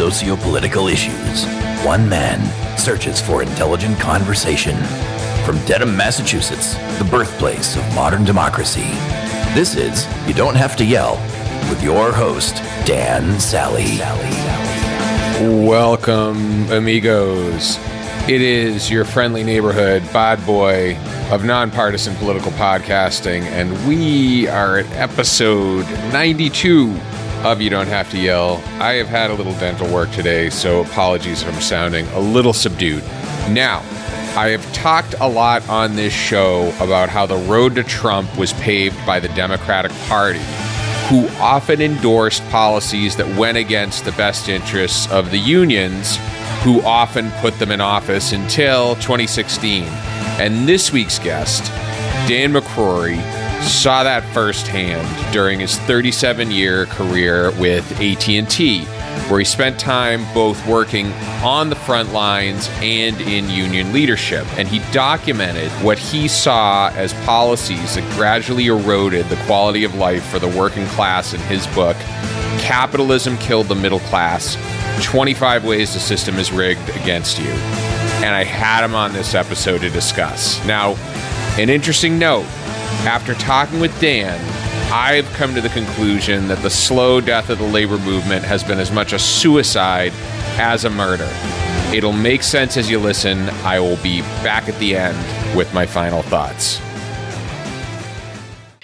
[0.00, 1.44] socio-political issues.
[1.84, 2.40] One man
[2.78, 4.74] searches for intelligent conversation.
[5.44, 8.88] From Dedham, Massachusetts, the birthplace of modern democracy,
[9.52, 11.16] this is You Don't Have to Yell
[11.68, 12.56] with your host,
[12.86, 13.98] Dan Sally.
[15.68, 17.76] Welcome, amigos.
[18.26, 20.96] It is your friendly neighborhood bad boy
[21.30, 26.88] of nonpartisan political podcasting, and we are at episode 92
[27.44, 28.62] of You Don't Have to Yell.
[28.80, 32.52] I have had a little dental work today, so apologies if I'm sounding a little
[32.52, 33.02] subdued.
[33.50, 33.80] Now,
[34.36, 38.52] I have talked a lot on this show about how the road to Trump was
[38.54, 40.40] paved by the Democratic Party,
[41.08, 46.18] who often endorsed policies that went against the best interests of the unions,
[46.62, 49.84] who often put them in office until 2016.
[50.38, 51.64] And this week's guest,
[52.28, 58.84] Dan McCrory, saw that firsthand during his 37-year career with AT&T,
[59.28, 64.46] where he spent time both working on the front lines and in union leadership.
[64.58, 70.24] And he documented what he saw as policies that gradually eroded the quality of life
[70.26, 71.96] for the working class in his book,
[72.58, 74.56] Capitalism Killed the Middle Class
[75.02, 77.50] 25 Ways the System is Rigged Against You.
[78.22, 80.64] And I had him on this episode to discuss.
[80.66, 80.94] Now,
[81.58, 82.44] an interesting note
[83.06, 84.38] after talking with Dan,
[84.92, 88.78] I've come to the conclusion that the slow death of the labor movement has been
[88.78, 90.12] as much a suicide
[90.58, 91.28] as a murder.
[91.94, 93.48] It'll make sense as you listen.
[93.64, 95.16] I will be back at the end
[95.56, 96.80] with my final thoughts.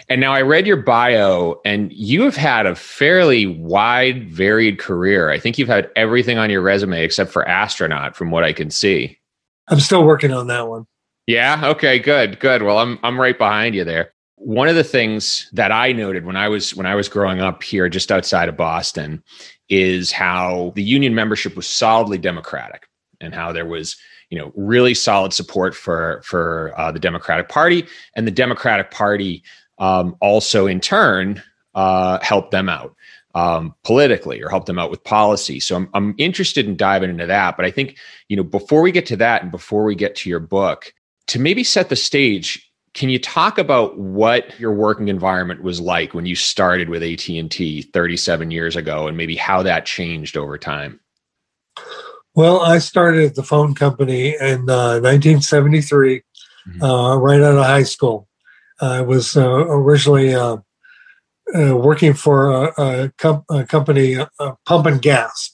[0.08, 5.30] And now I read your bio, and you have had a fairly wide, varied career.
[5.30, 8.70] I think you've had everything on your resume except for astronaut, from what I can
[8.70, 9.18] see.
[9.66, 10.86] I'm still working on that one.
[11.26, 11.60] Yeah.
[11.64, 11.98] Okay.
[11.98, 12.38] Good.
[12.38, 12.62] Good.
[12.62, 14.12] Well, I'm I'm right behind you there.
[14.36, 17.62] One of the things that I noted when I was when I was growing up
[17.62, 19.22] here, just outside of Boston,
[19.68, 22.88] is how the union membership was solidly Democratic,
[23.20, 23.96] and how there was
[24.30, 29.42] you know really solid support for for uh, the Democratic Party, and the Democratic Party
[29.78, 31.42] um, also in turn
[31.74, 32.94] uh, helped them out
[33.34, 35.60] um, politically or help them out with policy.
[35.60, 37.56] So I'm, I'm interested in diving into that.
[37.56, 40.30] But I think you know before we get to that and before we get to
[40.30, 40.92] your book,
[41.28, 42.66] to maybe set the stage
[42.96, 47.82] can you talk about what your working environment was like when you started with AT&T
[47.82, 50.98] 37 years ago and maybe how that changed over time?
[52.34, 56.22] Well, I started at the phone company in uh, 1973,
[56.68, 56.82] mm-hmm.
[56.82, 58.28] uh, right out of high school.
[58.80, 60.56] I was uh, originally uh,
[61.54, 65.50] uh, working for a, a, com- a company uh, pumping gas,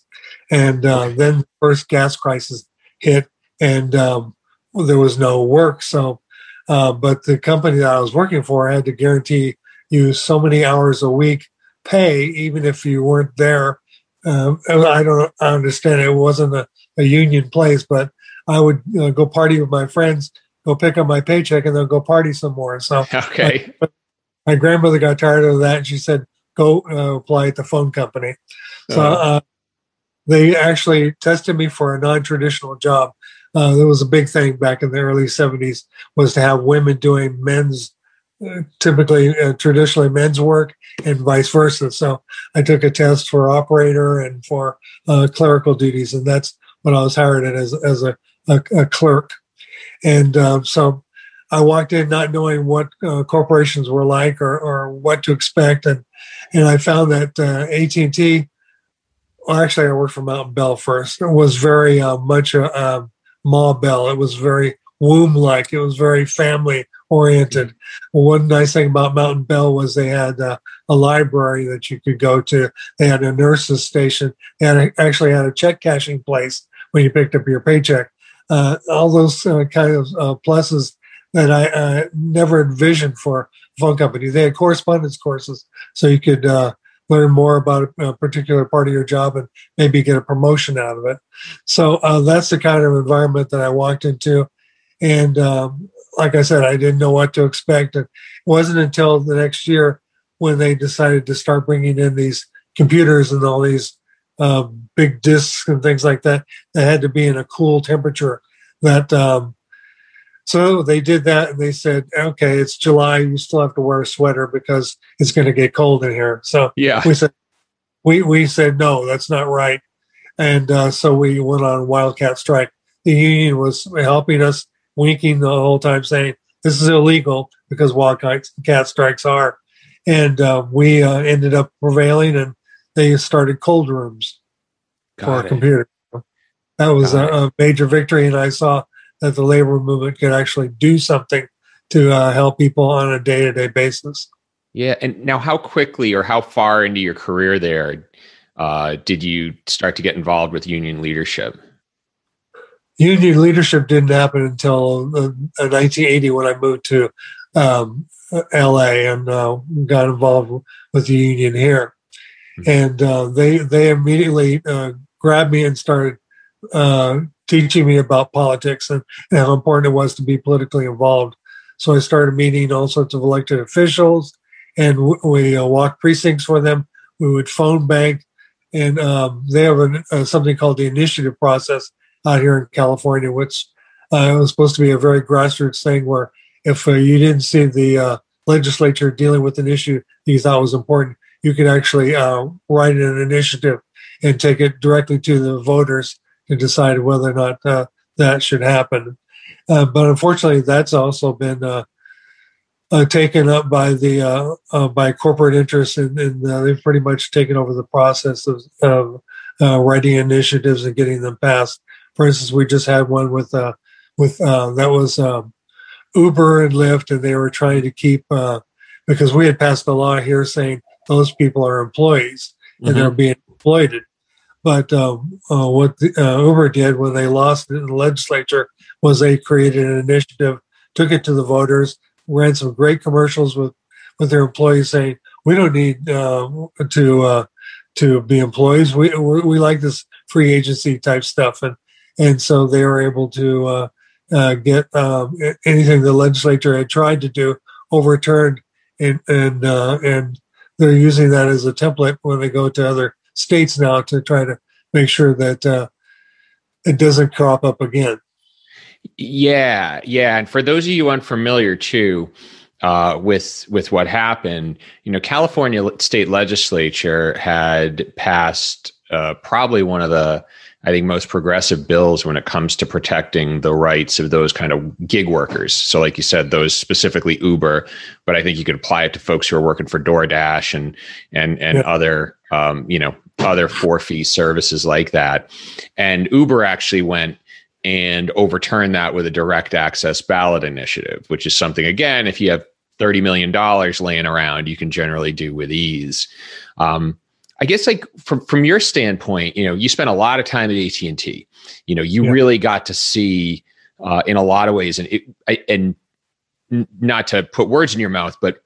[0.53, 2.65] and then first gas crisis
[3.00, 3.28] hit,
[3.60, 4.37] and um,
[4.75, 5.83] there was no work.
[5.83, 6.21] So,
[6.69, 9.56] uh, but the company that I was working for had to guarantee
[9.91, 11.49] you so many hours a week
[11.84, 13.81] pay, even if you weren't there.
[14.25, 18.10] Um, I don't I understand it wasn't a, a union place, but
[18.47, 20.33] I would uh, go party with my friends,
[20.65, 22.78] go pick up my paycheck, and then go party some more.
[22.81, 23.75] So, okay.
[23.81, 23.89] My,
[24.47, 26.25] my grandmother got tired of that, and she said,
[26.56, 28.37] "Go uh, apply at the phone company."
[28.91, 29.37] So, uh-huh.
[29.37, 29.41] uh,
[30.27, 33.12] they actually tested me for a non-traditional job
[33.54, 35.84] uh, there was a big thing back in the early 70s
[36.16, 37.94] was to have women doing men's
[38.44, 40.74] uh, typically uh, traditionally men's work
[41.04, 42.22] and vice versa so
[42.54, 47.02] i took a test for operator and for uh, clerical duties and that's what i
[47.02, 48.16] was hired as, as a,
[48.48, 49.32] a, a clerk
[50.02, 51.04] and um, so
[51.50, 55.86] i walked in not knowing what uh, corporations were like or, or what to expect
[55.86, 56.04] and
[56.52, 58.48] and i found that at&t
[59.44, 61.20] well, actually, I worked for Mountain Bell first.
[61.20, 63.10] It was very much a, um,
[63.44, 64.08] Ma Bell.
[64.08, 65.72] It was very womb like.
[65.72, 67.75] It was very family oriented.
[68.12, 70.58] One nice thing about Mountain Bell was they had uh,
[70.88, 72.70] a library that you could go to.
[72.98, 74.32] They had a nurses station.
[74.58, 78.10] They had a, actually had a check cashing place when you picked up your paycheck.
[78.48, 80.97] Uh, all those uh, kind of uh, pluses
[81.34, 83.48] that I never envisioned for
[83.78, 84.28] phone company.
[84.28, 86.74] They had correspondence courses, so you could uh,
[87.12, 90.97] learn more about a particular part of your job and maybe get a promotion out
[90.97, 91.18] of it.
[91.66, 94.48] So uh, that's the kind of environment that I walked into.
[95.00, 97.97] And um, like I said, I didn't know what to expect.
[97.97, 98.10] And it
[98.47, 100.00] wasn't until the next year
[100.38, 103.98] when they decided to start bringing in these computers and all these
[104.38, 104.66] uh,
[104.97, 106.44] big disks and things like that
[106.74, 108.41] that had to be in a cool temperature
[108.80, 109.54] that um,
[110.47, 113.18] so they did that and they said, okay, it's July.
[113.18, 116.41] You still have to wear a sweater because it's going to get cold in here.
[116.44, 117.33] So yeah, we said,
[118.04, 119.80] we, we said, no, that's not right.
[120.39, 122.71] And uh, so we went on wildcat strike.
[123.04, 124.66] The union was helping us,
[124.97, 126.34] winking the whole time, saying
[126.65, 128.47] this is illegal because wildcat
[128.86, 129.59] strikes are.
[130.06, 132.54] And uh, we uh, ended up prevailing and
[132.94, 134.41] they started cold rooms.
[135.18, 135.47] Got for it.
[135.47, 135.89] a computer.
[136.78, 138.84] That was a, a, major victory, and I saw
[139.22, 141.47] that the labor movement could actually do something
[141.91, 144.28] to uh, help people on a day to day basis.
[144.74, 148.09] Yeah, and now how quickly or how far into your career there
[148.57, 151.59] uh, did you start to get involved with union leadership?
[152.98, 157.10] Union leadership didn't happen until uh, 1980 when I moved to
[157.54, 158.07] um,
[158.53, 161.95] LA and uh, got involved with the union here.
[162.60, 162.71] Mm-hmm.
[162.71, 166.18] And uh, they they immediately uh, grabbed me and started
[166.72, 167.21] uh,
[167.53, 171.37] teaching me about politics and, and, how important it was to be politically involved.
[171.77, 174.33] So I started meeting all sorts of elected officials,
[174.78, 176.89] and w- we uh, walked precincts for them.
[177.21, 178.25] We would phone bank,
[178.72, 181.93] and um, they have uh, something called the initiative process
[182.27, 183.66] out here in California, which
[184.13, 186.33] uh, was supposed to be a very grassroots thing where
[186.65, 190.63] if uh, you didn't see the uh, legislature dealing with an issue that you thought
[190.63, 193.81] was important, you could actually uh, write an initiative
[194.22, 197.86] and take it directly to the voters to decide whether or not uh,
[198.16, 199.18] that should happen.
[199.68, 201.84] Uh, but unfortunately, that's also been uh,
[202.91, 204.21] uh, taken up by the
[204.72, 209.22] uh, by corporate interests, and, and they've pretty much taken over the process of, of
[209.60, 211.80] writing initiatives and getting them passed.
[212.15, 213.54] For instance, we just had one with
[214.18, 215.54] with that was um,
[216.15, 218.27] Uber and Lyft, and they were trying to keep
[219.06, 222.98] because we had passed a law here saying those people are employees and mm-hmm.
[222.98, 224.03] they're being exploited.
[224.64, 228.68] But um, uh, what the, uh, Uber did when they lost in the legislature
[229.03, 230.60] was they created an initiative,
[230.94, 231.98] took it to the voters,
[232.28, 233.72] ran some great commercials with,
[234.18, 237.47] with their employees saying, "We don't need uh, to uh,
[237.97, 238.94] to be employees.
[238.94, 241.76] We we like this free agency type stuff." And
[242.18, 243.88] and so they were able to uh,
[244.32, 245.36] uh, get um,
[245.66, 247.56] anything the legislature had tried to do
[247.91, 248.60] overturned,
[249.00, 250.41] and and and
[250.78, 254.44] they're using that as a template when they go to other states now to try
[254.44, 254.58] to
[254.92, 255.88] make sure that uh,
[256.84, 258.20] it doesn't crop up again.
[259.16, 262.30] Yeah, yeah, and for those of you unfamiliar too
[262.82, 270.02] uh, with with what happened, you know, California state legislature had passed uh, probably one
[270.02, 270.44] of the
[270.84, 274.73] I think most progressive bills when it comes to protecting the rights of those kind
[274.73, 275.73] of gig workers.
[275.73, 277.87] So, like you said, those specifically Uber,
[278.26, 280.96] but I think you could apply it to folks who are working for DoorDash and
[281.32, 285.50] and and other um, you know other for fee services like that.
[285.96, 287.38] And Uber actually went
[287.84, 292.50] and overturned that with a direct access ballot initiative, which is something again, if you
[292.50, 292.64] have
[292.99, 296.26] thirty million dollars laying around, you can generally do with ease.
[296.78, 297.18] Um,
[297.62, 300.68] I guess like from from your standpoint, you know, you spent a lot of time
[300.68, 301.47] at AT and T.
[301.87, 302.30] You know, you yeah.
[302.32, 303.62] really got to see
[304.02, 305.94] uh, in a lot of ways, and it, I, and
[307.00, 308.64] not to put words in your mouth, but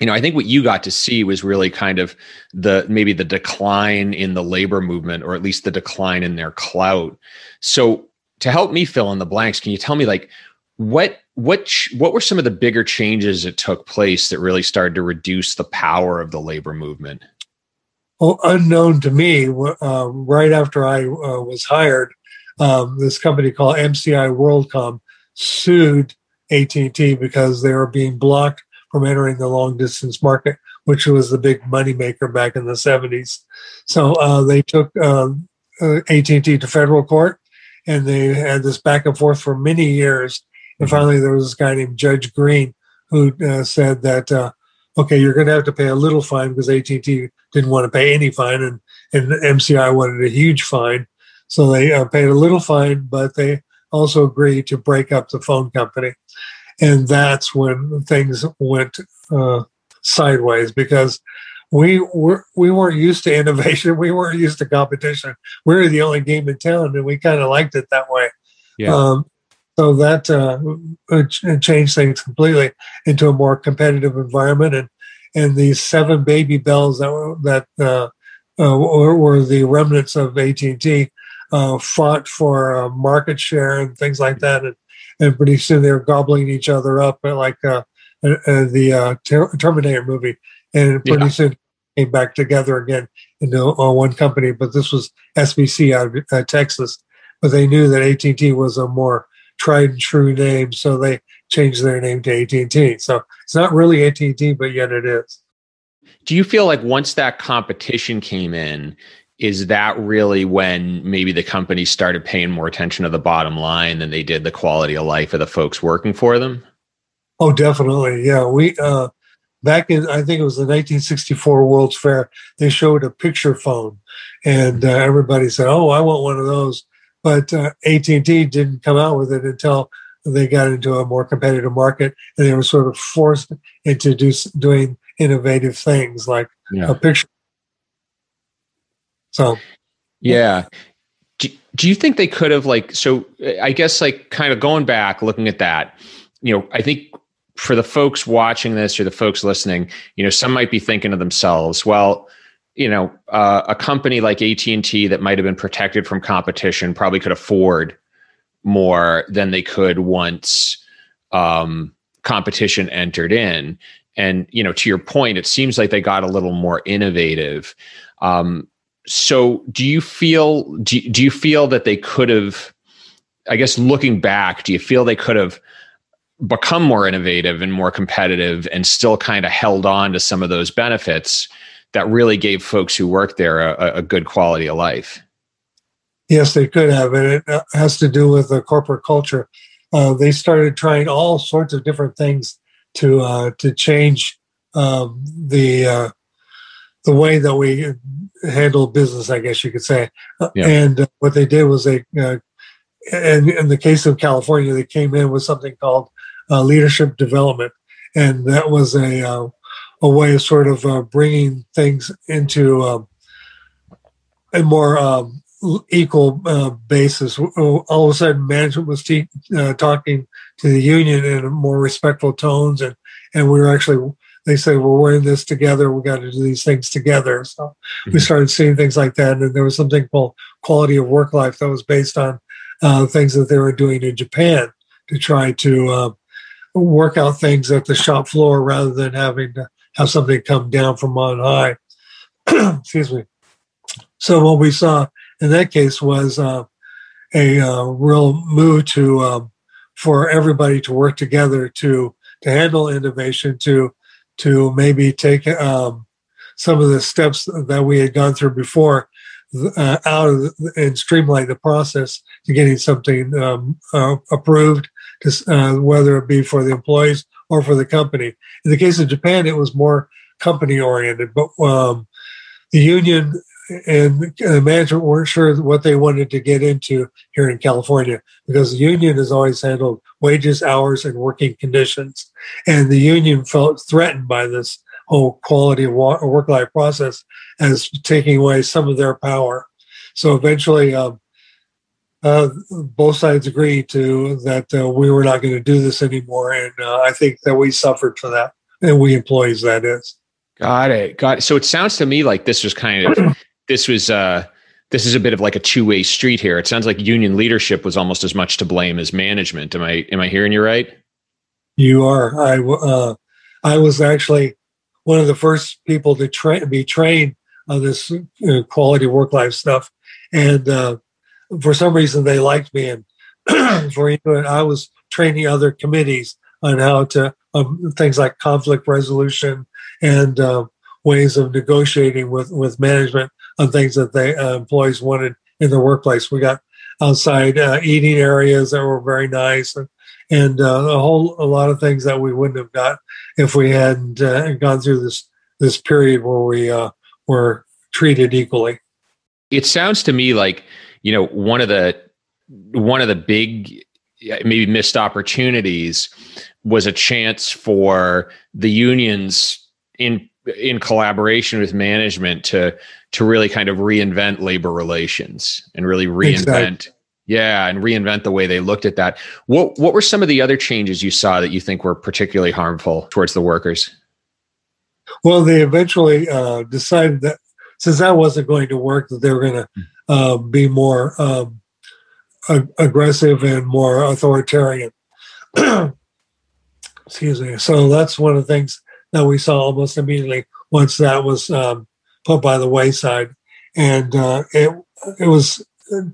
[0.00, 2.14] you know, I think what you got to see was really kind of
[2.52, 6.50] the maybe the decline in the labor movement, or at least the decline in their
[6.50, 7.18] clout.
[7.60, 8.06] So,
[8.40, 10.28] to help me fill in the blanks, can you tell me like
[10.76, 14.94] what what what were some of the bigger changes that took place that really started
[14.96, 17.22] to reduce the power of the labor movement?
[18.20, 22.12] Unknown to me, uh, right after I uh, was hired,
[22.58, 25.00] um, this company called MCI WorldCom
[25.34, 26.14] sued
[26.50, 31.38] AT&T because they were being blocked from entering the long distance market, which was the
[31.38, 33.38] big moneymaker back in the 70s.
[33.86, 35.48] So uh, they took um,
[35.80, 37.40] uh, AT&T to federal court,
[37.86, 40.42] and they had this back and forth for many years.
[40.78, 40.96] And mm-hmm.
[40.96, 42.74] finally, there was this guy named Judge Greene
[43.08, 44.52] who uh, said that uh,
[44.98, 47.90] okay, you're going to have to pay a little fine because AT&T didn't want to
[47.90, 48.80] pay any fine, and
[49.12, 51.06] and MCI wanted a huge fine,
[51.48, 55.40] so they uh, paid a little fine, but they also agreed to break up the
[55.40, 56.14] phone company,
[56.80, 58.98] and that's when things went
[59.30, 59.64] uh,
[60.02, 61.20] sideways because
[61.72, 65.34] we were we weren't used to innovation, we weren't used to competition.
[65.64, 68.28] We were the only game in town, and we kind of liked it that way.
[68.78, 68.94] Yeah.
[68.94, 69.26] Um,
[69.78, 72.72] so that uh, changed things completely
[73.06, 74.88] into a more competitive environment, and
[75.34, 78.08] and these seven baby bells that were, that uh,
[78.58, 81.10] uh, were, were, the remnants of AT and T
[81.52, 84.76] uh, fought for uh, market share and things like that, and
[85.18, 87.82] and pretty soon they were gobbling each other up like uh,
[88.22, 90.36] the ter- Terminator movie,
[90.74, 91.30] and pretty yeah.
[91.30, 91.56] soon
[91.96, 93.08] came back together again
[93.40, 94.52] into one company.
[94.52, 97.02] But this was SBC out of Texas,
[97.40, 99.26] but they knew that AT and T was a more
[99.58, 101.20] tried and true name, so they
[101.50, 102.98] changed their name to AT&T.
[102.98, 105.42] So it's not really AT&T, but yet it is.
[106.24, 108.96] Do you feel like once that competition came in,
[109.38, 113.98] is that really when maybe the company started paying more attention to the bottom line
[113.98, 116.64] than they did the quality of life of the folks working for them?
[117.40, 118.26] Oh, definitely.
[118.26, 119.08] Yeah, we uh,
[119.62, 122.30] back in I think it was the 1964 World's Fair.
[122.58, 123.98] They showed a picture phone,
[124.44, 126.84] and uh, everybody said, "Oh, I want one of those."
[127.22, 129.90] But uh, AT and T didn't come out with it until
[130.24, 133.52] they got into a more competitive market, and they were sort of forced
[133.84, 136.90] into do, doing innovative things like yeah.
[136.90, 137.28] a picture.
[139.32, 139.56] So,
[140.20, 140.66] yeah.
[141.38, 143.24] Do, do you think they could have like so?
[143.62, 145.98] I guess like kind of going back, looking at that,
[146.42, 147.08] you know, I think
[147.56, 151.10] for the folks watching this or the folks listening, you know, some might be thinking
[151.10, 152.28] to themselves, well,
[152.74, 157.20] you know, uh, a company like AT&T that might have been protected from competition probably
[157.20, 157.96] could afford
[158.62, 160.76] more than they could once
[161.32, 163.78] um, competition entered in.
[164.16, 167.74] And, you know, to your point, it seems like they got a little more innovative.
[168.20, 168.68] Um,
[169.06, 172.74] so do you feel, do, do you feel that they could have,
[173.48, 175.58] I guess looking back, do you feel they could have
[176.46, 180.50] become more innovative and more competitive and still kind of held on to some of
[180.50, 181.48] those benefits
[181.92, 185.20] that really gave folks who worked there a, a good quality of life.
[186.30, 189.48] Yes, they could have, and it uh, has to do with the corporate culture.
[189.92, 192.56] Uh, they started trying all sorts of different things
[192.94, 194.38] to uh, to change
[194.74, 196.10] um, the uh,
[197.04, 197.94] the way that we
[198.48, 199.28] handle business.
[199.28, 200.08] I guess you could say.
[200.40, 200.68] Uh, yeah.
[200.68, 202.36] And what they did was they, uh,
[203.10, 206.10] and in the case of California, they came in with something called
[206.48, 207.72] uh, leadership development,
[208.14, 209.48] and that was a uh,
[210.00, 213.08] a way of sort of uh, bringing things into um,
[214.54, 215.42] a more um,
[215.90, 217.38] equal uh, basis.
[217.38, 220.26] All of a sudden, management was te- uh, talking
[220.58, 222.96] to the union in more respectful tones, and
[223.34, 224.12] and we were actually
[224.46, 225.90] they said well, we're in this together.
[225.90, 227.44] We got to do these things together.
[227.44, 228.12] So mm-hmm.
[228.12, 231.58] we started seeing things like that, and there was something called quality of work life
[231.58, 232.40] that was based on
[232.82, 234.72] uh, things that they were doing in Japan
[235.08, 236.16] to try to
[236.74, 240.96] work out things at the shop floor rather than having to have something come down
[240.96, 241.76] from on high.
[242.78, 243.24] Excuse me.
[244.18, 245.06] So what we saw
[245.40, 246.64] in that case was uh,
[247.34, 249.52] a uh, real move to um,
[249.96, 253.94] for everybody to work together to to handle innovation to
[254.38, 256.06] to maybe take um,
[256.56, 259.08] some of the steps that we had gone through before
[259.76, 264.88] uh, out of the, and streamline the process to getting something um, uh, approved
[265.48, 268.34] uh, whether it be for the employees or for the company.
[268.64, 272.06] In the case of Japan, it was more company oriented, but um,
[272.72, 273.42] the union
[273.86, 278.72] and the management weren't sure what they wanted to get into here in California because
[278.72, 282.30] the union has always handled wages, hours, and working conditions.
[282.66, 287.24] And the union felt threatened by this whole quality of work life process
[287.58, 289.66] as taking away some of their power.
[290.14, 291.20] So eventually, um,
[292.22, 296.52] uh, both sides agreed to that uh, we were not going to do this anymore,
[296.52, 300.16] and uh, I think that we suffered for that, and we employees that is.
[300.58, 301.16] Got it.
[301.16, 301.40] Got it.
[301.40, 303.36] So it sounds to me like this was kind of
[303.70, 304.44] this was uh
[304.90, 306.58] this is a bit of like a two way street here.
[306.58, 309.74] It sounds like union leadership was almost as much to blame as management.
[309.76, 310.98] Am I am I hearing you right?
[311.76, 312.38] You are.
[312.38, 313.14] I uh,
[313.62, 314.56] I was actually
[315.04, 317.36] one of the first people to train be trained
[317.68, 319.90] on this uh, quality work life stuff,
[320.32, 320.96] and uh,
[321.62, 326.80] for some reason they liked me, and for you, I was training other committees on
[326.80, 329.66] how to um, things like conflict resolution
[330.02, 330.66] and uh,
[331.04, 335.80] ways of negotiating with with management on things that they uh, employees wanted in their
[335.80, 336.30] workplace.
[336.30, 336.62] We got
[337.00, 339.88] outside uh, eating areas that were very nice and
[340.30, 342.98] and uh, a whole a lot of things that we wouldn't have got
[343.36, 346.90] if we hadn't uh, gone through this this period where we uh,
[347.28, 348.80] were treated equally.
[349.50, 350.64] It sounds to me like
[351.02, 352.00] you know one of the
[352.72, 353.84] one of the big
[354.22, 356.08] maybe missed opportunities
[356.64, 359.66] was a chance for the unions
[359.98, 362.76] in in collaboration with management to
[363.12, 366.92] to really kind of reinvent labor relations and really reinvent exactly.
[367.26, 370.40] yeah and reinvent the way they looked at that what what were some of the
[370.40, 373.94] other changes you saw that you think were particularly harmful towards the workers
[375.24, 377.38] well they eventually uh, decided that
[377.78, 379.68] since that wasn't going to work that they were going to
[380.08, 381.60] uh, be more um,
[382.48, 384.90] ag- aggressive and more authoritarian.
[387.06, 387.58] Excuse me.
[387.58, 391.86] So that's one of the things that we saw almost immediately once that was um,
[392.24, 393.34] put by the wayside,
[393.76, 394.70] and uh, it
[395.18, 395.64] it was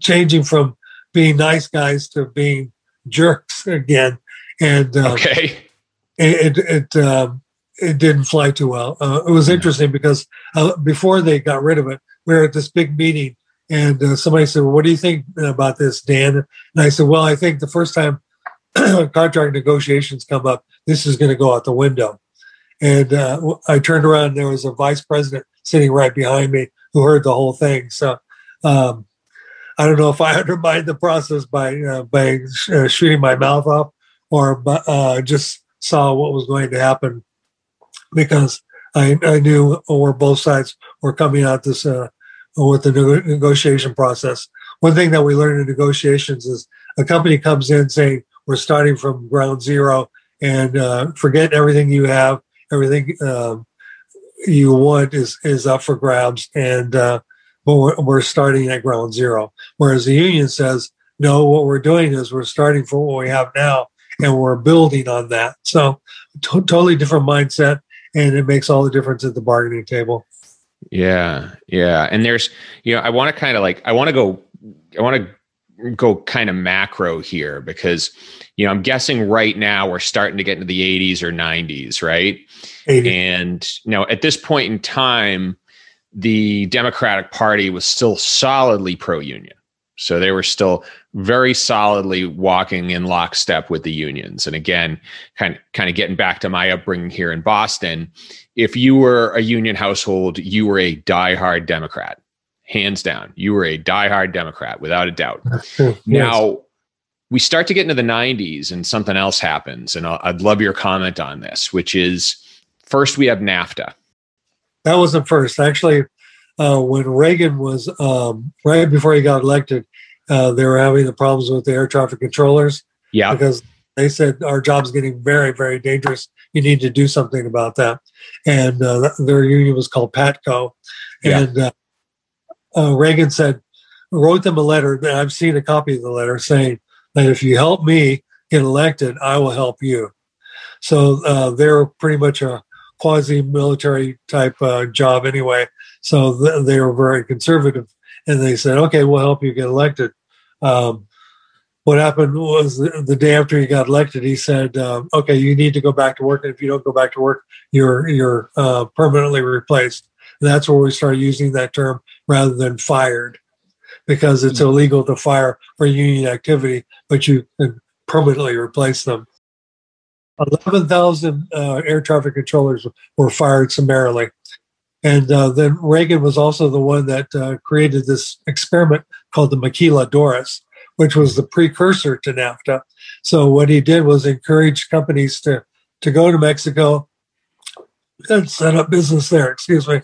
[0.00, 0.76] changing from
[1.12, 2.72] being nice guys to being
[3.08, 4.18] jerks again.
[4.60, 5.58] And uh, okay,
[6.18, 7.42] it it it, um,
[7.78, 8.96] it didn't fly too well.
[9.00, 12.52] Uh, it was interesting because uh, before they got rid of it, we were at
[12.52, 13.36] this big meeting
[13.68, 17.08] and uh, somebody said, well, "What do you think about this, Dan?" And I said,
[17.08, 18.20] "Well, I think the first time
[18.74, 22.20] contract negotiations come up, this is going to go out the window."
[22.80, 26.68] And uh, I turned around and there was a vice president sitting right behind me
[26.92, 27.90] who heard the whole thing.
[27.90, 28.18] So
[28.64, 29.06] um,
[29.78, 33.36] I don't know if I undermined the process by uh, by sh- uh, shooting my
[33.36, 33.92] mouth off
[34.30, 37.24] or uh, just saw what was going to happen
[38.14, 38.62] because
[38.94, 42.08] I, I knew where both sides were coming out this uh,
[42.56, 44.48] with the negotiation process.
[44.80, 46.66] One thing that we learned in negotiations is
[46.98, 52.04] a company comes in saying we're starting from ground zero and uh, forget everything you
[52.04, 52.40] have,
[52.72, 53.66] everything um,
[54.46, 57.20] you want is is up for grabs, and uh,
[57.64, 59.52] but we're, we're starting at ground zero.
[59.76, 63.50] Whereas the union says, no, what we're doing is we're starting from what we have
[63.54, 63.88] now,
[64.20, 65.56] and we're building on that.
[65.64, 66.00] So,
[66.42, 67.80] totally different mindset,
[68.14, 70.26] and it makes all the difference at the bargaining table.
[70.90, 72.50] Yeah, yeah, and there's,
[72.84, 74.40] you know, I want to kind of like, I want to go,
[74.98, 75.35] I want to
[75.94, 78.10] go kind of macro here because,
[78.56, 82.02] you know, I'm guessing right now we're starting to get into the 80s or 90s,
[82.02, 82.38] right?
[82.86, 83.16] 80.
[83.16, 85.56] And you know, at this point in time,
[86.12, 89.56] the Democratic Party was still solidly pro-union.
[89.98, 94.46] So they were still very solidly walking in lockstep with the unions.
[94.46, 95.00] And again,
[95.38, 98.10] kind of, kind of getting back to my upbringing here in Boston,
[98.56, 102.20] if you were a union household, you were a diehard Democrat,
[102.66, 103.32] hands down.
[103.36, 105.42] You were a diehard Democrat without a doubt.
[105.78, 105.98] yes.
[106.06, 106.62] Now,
[107.30, 109.96] we start to get into the 90s and something else happens.
[109.96, 112.36] And i would love your comment on this, which is
[112.84, 113.94] first we have NAFTA.
[114.84, 115.58] That wasn't first.
[115.58, 116.04] Actually,
[116.58, 119.84] uh, when Reagan was um, right before he got elected,
[120.28, 122.84] uh, they were having the problems with the air traffic controllers.
[123.12, 123.32] Yeah.
[123.32, 123.62] Because
[123.96, 126.28] they said our job's getting very, very dangerous.
[126.52, 128.00] You need to do something about that.
[128.46, 130.70] And uh, their union was called PATCO.
[131.24, 131.66] And yeah.
[131.66, 131.70] Uh,
[132.76, 133.60] uh, Reagan said,
[134.12, 134.94] wrote them a letter.
[134.94, 136.80] And I've seen a copy of the letter saying
[137.14, 140.10] that if you help me get elected, I will help you.
[140.80, 142.62] So uh, they're pretty much a
[142.98, 144.56] quasi military type
[144.92, 145.66] job anyway.
[146.00, 147.88] So th- they were very conservative,
[148.26, 150.12] and they said, "Okay, we'll help you get elected."
[150.62, 151.06] Um,
[151.84, 155.56] what happened was the, the, day after he got elected, he said, um, "Okay, you
[155.56, 158.08] need to go back to work, and if you don't go back to work, you're
[158.08, 160.08] you're uh, permanently replaced."
[160.40, 163.38] And that's where we started using that term rather than fired,
[164.06, 164.68] because it's mm-hmm.
[164.68, 169.26] illegal to fire for union activity, but you can permanently replace them.
[170.38, 172.86] 11,000 uh, air traffic controllers
[173.16, 174.28] were fired summarily.
[175.02, 179.56] And uh, then Reagan was also the one that uh, created this experiment called the
[179.56, 180.62] Maquiladoras,
[180.96, 182.80] which was the precursor to NAFTA.
[183.22, 185.64] So what he did was encourage companies to
[186.02, 187.08] to go to Mexico
[188.28, 189.50] and set up business there.
[189.50, 190.02] Excuse me,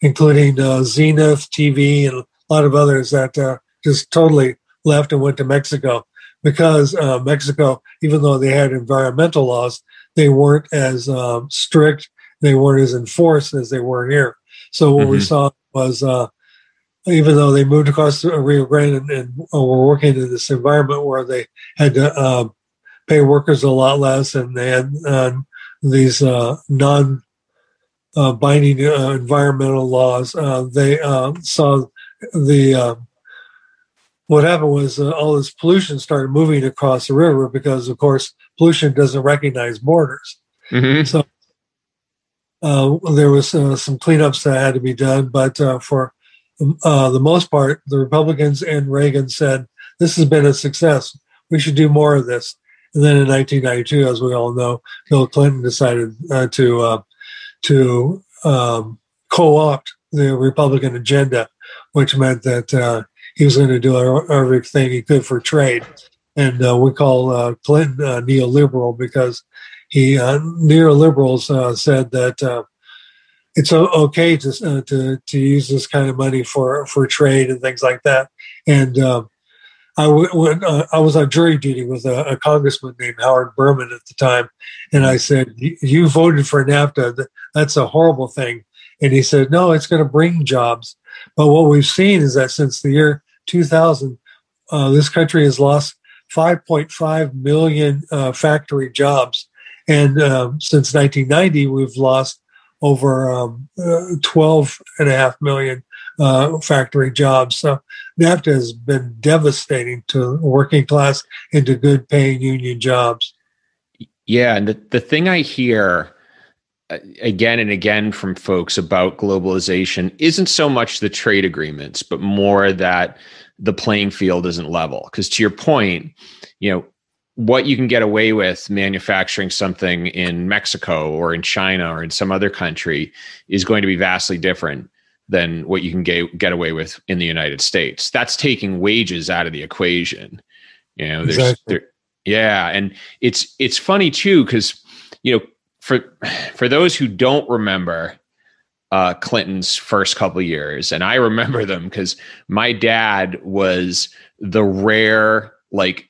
[0.00, 5.20] including uh, Zenith TV and a lot of others that uh, just totally left and
[5.20, 6.06] went to Mexico
[6.42, 9.82] because uh, Mexico, even though they had environmental laws,
[10.14, 12.08] they weren't as um, strict
[12.40, 14.36] they weren't as enforced as they were here.
[14.70, 15.12] So what mm-hmm.
[15.12, 16.28] we saw was, uh,
[17.06, 21.04] even though they moved across the Rio Grande and, and were working in this environment
[21.04, 22.48] where they had to uh,
[23.06, 25.32] pay workers a lot less, and they had uh,
[25.82, 27.22] these uh, non
[28.16, 30.32] binding environmental laws,
[30.72, 30.98] they
[31.42, 31.86] saw
[32.32, 32.96] the
[34.26, 38.34] what happened was uh, all this pollution started moving across the river because, of course,
[38.58, 40.40] pollution doesn't recognize borders.
[40.70, 41.04] Mm-hmm.
[41.04, 41.24] So
[42.62, 46.12] uh, there was uh, some cleanups that had to be done, but uh, for
[46.82, 49.66] uh, the most part, the Republicans and Reagan said
[50.00, 51.16] this has been a success.
[51.50, 52.56] We should do more of this.
[52.94, 57.02] And then in 1992, as we all know, Bill Clinton decided uh, to uh,
[57.66, 58.98] to um,
[59.30, 61.48] co-opt the Republican agenda,
[61.92, 63.96] which meant that he was going to do
[64.30, 65.84] everything he could for trade.
[66.36, 69.42] And we call Clinton neoliberal because
[69.88, 72.64] he uh, neoliberals uh, said that uh,
[73.54, 77.60] it's okay to, uh, to to use this kind of money for for trade and
[77.60, 78.30] things like that.
[78.66, 79.28] And um,
[79.98, 83.90] I, w- uh, I was on jury duty with a, a, congressman named Howard Berman
[83.94, 84.50] at the time,
[84.92, 87.26] and I said, "You voted for NAFTA.
[87.54, 88.64] That's a horrible thing."
[89.00, 90.96] And he said, "No, it's going to bring jobs."
[91.36, 94.18] But what we've seen is that since the year 2000,
[94.70, 95.96] uh, this country has lost
[96.34, 98.02] 5.5 million
[98.34, 99.48] factory jobs
[99.88, 102.40] and um, since 1990, we've lost
[102.82, 105.82] over um, uh, 12 and a half million
[106.18, 107.56] uh, factory jobs.
[107.56, 107.80] So
[108.20, 113.34] NAFTA has been devastating to working class and to good paying union jobs.
[114.26, 114.56] Yeah.
[114.56, 116.12] And the, the thing I hear
[116.90, 122.20] uh, again and again from folks about globalization isn't so much the trade agreements, but
[122.20, 123.16] more that
[123.58, 125.08] the playing field isn't level.
[125.10, 126.12] Because to your point,
[126.60, 126.84] you know,
[127.36, 132.10] what you can get away with manufacturing something in Mexico or in China or in
[132.10, 133.12] some other country
[133.48, 134.90] is going to be vastly different
[135.28, 138.10] than what you can get, get away with in the United States.
[138.10, 140.40] That's taking wages out of the equation.
[140.96, 141.62] You know, there's exactly.
[141.66, 141.88] there,
[142.24, 144.82] yeah, and it's it's funny too because
[145.22, 145.44] you know
[145.80, 146.16] for
[146.54, 148.18] for those who don't remember
[148.92, 152.16] uh, Clinton's first couple years, and I remember them because
[152.48, 154.08] my dad was
[154.38, 156.08] the rare like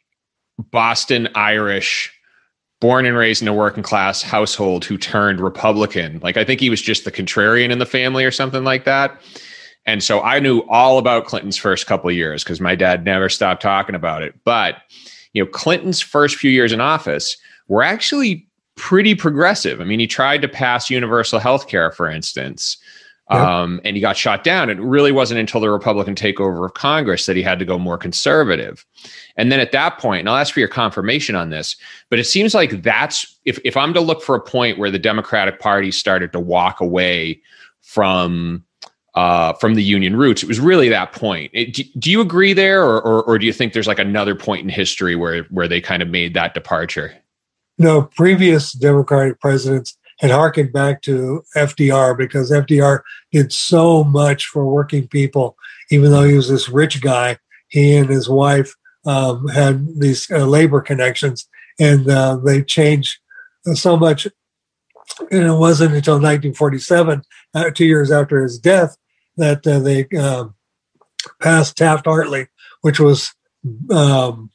[0.58, 2.12] Boston Irish
[2.80, 6.20] born and raised in a working class household who turned Republican.
[6.22, 9.20] Like I think he was just the contrarian in the family or something like that.
[9.86, 13.28] And so I knew all about Clinton's first couple of years because my dad never
[13.28, 14.34] stopped talking about it.
[14.44, 14.76] But
[15.32, 17.36] you know, Clinton's first few years in office
[17.68, 19.80] were actually pretty progressive.
[19.80, 22.76] I mean, he tried to pass universal health care, for instance.
[23.30, 23.40] Yep.
[23.40, 24.70] Um, and he got shot down.
[24.70, 27.98] It really wasn't until the Republican takeover of Congress that he had to go more
[27.98, 28.86] conservative.
[29.36, 31.74] And then at that point, and I'll ask for your confirmation on this,
[32.08, 34.98] but it seems like that's if, if I'm to look for a point where the
[34.98, 37.40] Democratic Party started to walk away
[37.82, 38.64] from
[39.14, 41.50] uh, from the union roots, it was really that point.
[41.54, 44.34] It, do, do, you agree there, or, or, or do you think there's like another
[44.34, 47.12] point in history where where they kind of made that departure?
[47.78, 53.00] No, previous Democratic presidents had harkened back to FDR because FDR
[53.32, 55.56] did so much for working people.
[55.90, 58.74] Even though he was this rich guy, he and his wife
[59.04, 61.48] um, had these uh, labor connections,
[61.78, 63.18] and uh, they changed
[63.74, 64.26] so much.
[65.30, 67.22] And it wasn't until 1947,
[67.54, 68.96] uh, two years after his death,
[69.36, 70.54] that uh, they um,
[71.40, 72.48] passed Taft-Hartley,
[72.80, 73.32] which was
[73.90, 74.50] um,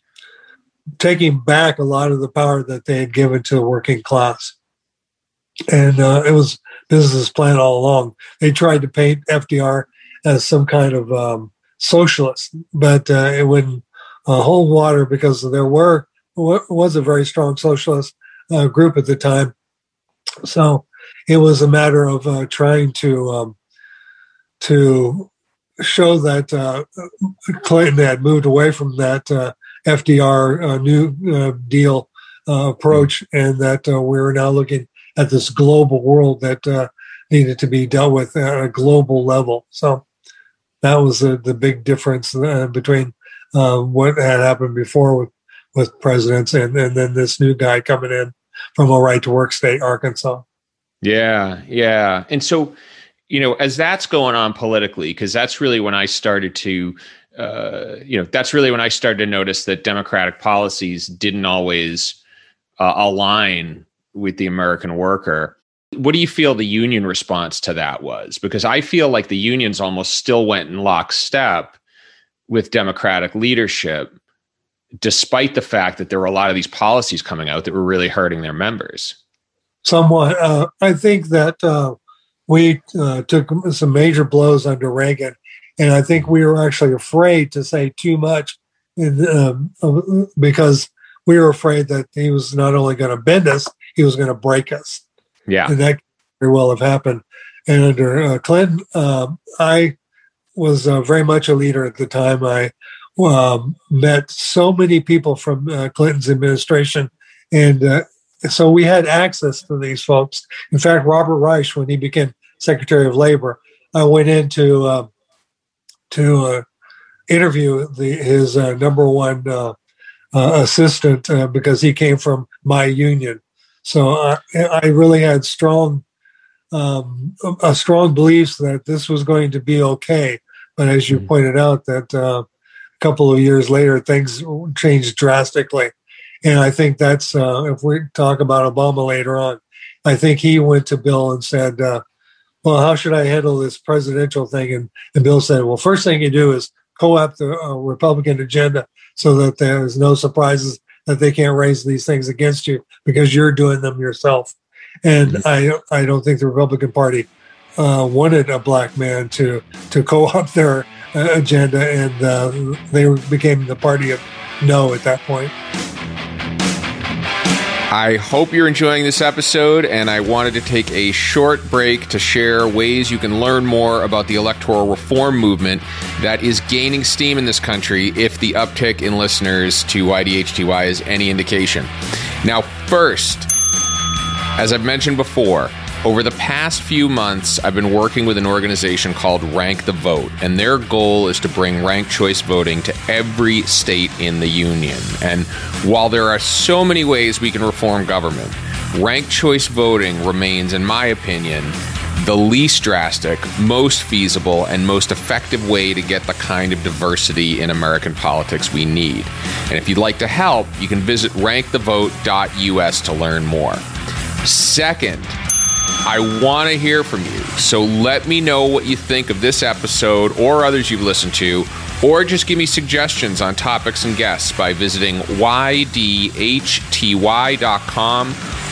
[0.97, 4.55] taking back a lot of the power that they had given to the working class
[5.71, 6.59] and uh, it was
[6.89, 8.15] business plan all along.
[8.39, 9.85] They tried to paint FDR
[10.25, 13.83] as some kind of um, socialist, but uh, it wouldn't
[14.27, 18.15] uh, hold water because there were was a very strong socialist
[18.51, 19.53] uh, group at the time.
[20.45, 20.85] So
[21.27, 23.55] it was a matter of uh, trying to um,
[24.61, 25.29] to
[25.81, 26.85] show that uh,
[27.63, 29.25] Clinton had moved away from that
[29.85, 32.09] FDR New Deal
[32.47, 36.89] approach, and that we were now looking at this global world that uh,
[37.29, 39.65] needed to be dealt with at a global level.
[39.69, 40.05] So
[40.81, 43.13] that was uh, the big difference uh, between
[43.53, 45.29] uh, what had happened before with,
[45.75, 48.33] with presidents and, and then this new guy coming in
[48.75, 50.41] from a right to work state, Arkansas.
[51.01, 52.25] Yeah, yeah.
[52.29, 52.75] And so,
[53.29, 56.95] you know, as that's going on politically, because that's really when I started to,
[57.37, 62.21] uh, you know, that's really when I started to notice that Democratic policies didn't always
[62.79, 65.57] uh, align with the American worker.
[65.95, 68.37] What do you feel the union response to that was?
[68.37, 71.77] Because I feel like the unions almost still went in lockstep
[72.47, 74.17] with Democratic leadership,
[74.99, 77.83] despite the fact that there were a lot of these policies coming out that were
[77.83, 79.15] really hurting their members.
[79.83, 80.37] Somewhat.
[80.39, 81.95] Uh, I think that uh,
[82.47, 85.35] we uh, took some major blows under Reagan,
[85.79, 88.57] and I think we were actually afraid to say too much
[89.01, 90.89] um, because
[91.25, 94.27] we were afraid that he was not only going to bend us, he was going
[94.27, 95.01] to break us.
[95.47, 95.69] Yeah.
[95.69, 95.99] And that
[96.39, 97.21] very well have happened.
[97.67, 99.27] And under uh, Clinton, uh,
[99.59, 99.97] I
[100.55, 102.43] was uh, very much a leader at the time.
[102.43, 102.71] I
[103.19, 107.11] um, met so many people from uh, Clinton's administration.
[107.51, 108.03] And uh,
[108.49, 110.45] so we had access to these folks.
[110.71, 113.59] In fact, Robert Reich, when he became Secretary of Labor,
[113.93, 115.07] I went in to, uh,
[116.11, 116.63] to
[117.29, 119.45] interview the, his number one
[120.33, 123.41] assistant because he came from my union.
[123.83, 126.03] So I, I really had strong,
[126.71, 130.39] um, a strong beliefs that this was going to be okay.
[130.77, 131.27] But as you mm-hmm.
[131.27, 134.43] pointed out, that uh, a couple of years later, things
[134.75, 135.91] changed drastically.
[136.43, 139.59] And I think that's, uh, if we talk about Obama later on,
[140.05, 142.01] I think he went to Bill and said, uh,
[142.63, 144.73] well, how should I handle this presidential thing?
[144.73, 148.87] And, and Bill said, well, first thing you do is co-opt the uh, Republican agenda
[149.15, 153.51] so that there's no surprises that they can't raise these things against you because you're
[153.51, 154.53] doing them yourself.
[155.03, 155.91] And mm-hmm.
[155.93, 157.27] I I don't think the Republican Party
[157.77, 160.85] uh, wanted a black man to to co-opt their
[161.15, 162.51] uh, agenda, and uh,
[162.91, 164.21] they became the party of
[164.63, 165.51] no at that point.
[167.93, 172.19] I hope you're enjoying this episode, and I wanted to take a short break to
[172.19, 175.81] share ways you can learn more about the electoral reform movement
[176.21, 181.01] that is gaining steam in this country if the uptick in listeners to YDHTY is
[181.01, 181.85] any indication.
[182.45, 183.39] Now, first,
[184.57, 185.69] as I've mentioned before,
[186.03, 190.31] Over the past few months, I've been working with an organization called Rank the Vote,
[190.41, 194.97] and their goal is to bring ranked choice voting to every state in the union.
[195.21, 195.45] And
[195.85, 198.51] while there are so many ways we can reform government,
[198.97, 201.63] ranked choice voting remains, in my opinion,
[202.25, 207.61] the least drastic, most feasible, and most effective way to get the kind of diversity
[207.61, 209.23] in American politics we need.
[209.65, 213.75] And if you'd like to help, you can visit rankthevote.us to learn more.
[214.45, 215.23] Second,
[216.07, 217.39] I want to hear from you.
[217.57, 221.63] So let me know what you think of this episode or others you've listened to,
[222.03, 226.31] or just give me suggestions on topics and guests by visiting ydhty.com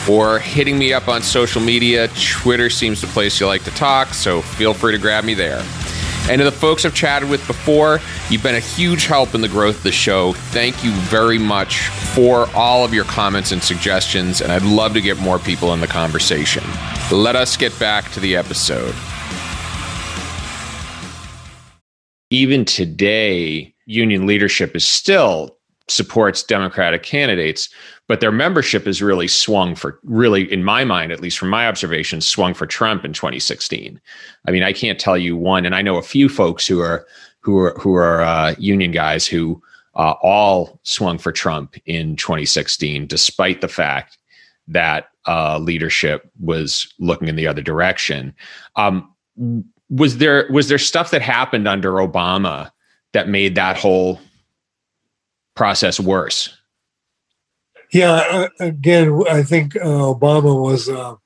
[0.08, 2.08] or hitting me up on social media.
[2.08, 5.62] Twitter seems the place you like to talk, so feel free to grab me there.
[6.30, 9.48] And to the folks I've chatted with before, you've been a huge help in the
[9.48, 10.32] growth of the show.
[10.32, 15.00] Thank you very much for all of your comments and suggestions, and I'd love to
[15.00, 16.62] get more people in the conversation.
[17.10, 18.94] Let us get back to the episode.
[22.30, 27.68] Even today, union leadership is still supports Democratic candidates,
[28.10, 31.68] but their membership is really swung for really, in my mind, at least from my
[31.68, 34.00] observations, swung for Trump in 2016.
[34.48, 37.06] I mean, I can't tell you one, and I know a few folks who are
[37.38, 39.62] who are who are uh, union guys who
[39.94, 44.18] uh, all swung for Trump in 2016, despite the fact
[44.66, 48.34] that uh, leadership was looking in the other direction.
[48.74, 49.08] Um,
[49.88, 52.72] was there was there stuff that happened under Obama
[53.12, 54.18] that made that whole
[55.54, 56.56] process worse?
[57.92, 61.16] Yeah, uh, again, I think uh, Obama was uh,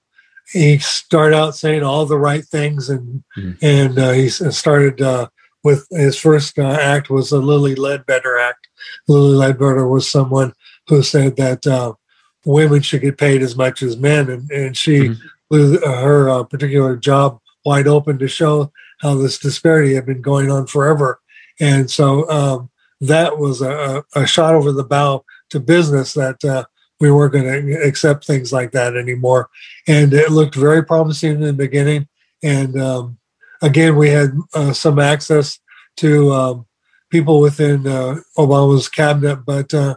[0.50, 3.52] he started out saying all the right things, and mm-hmm.
[3.60, 5.28] and uh, he started uh,
[5.62, 8.66] with his first uh, act was the Lilly Ledbetter Act.
[9.08, 10.54] Lilly Ledbetter was someone
[10.88, 11.96] who said that
[12.46, 15.26] women should get paid as much as men, and and she mm-hmm.
[15.50, 20.66] blew her particular job wide open to show how this disparity had been going on
[20.66, 21.20] forever,
[21.60, 22.28] and so.
[22.30, 25.24] Um, that was a, a shot over the bow
[25.54, 26.64] to business that uh,
[27.00, 29.48] we weren't going to accept things like that anymore.
[29.88, 32.08] And it looked very promising in the beginning.
[32.42, 33.18] And um,
[33.62, 35.58] again, we had uh, some access
[35.96, 36.66] to um,
[37.10, 39.96] people within uh, Obama's cabinet, but uh,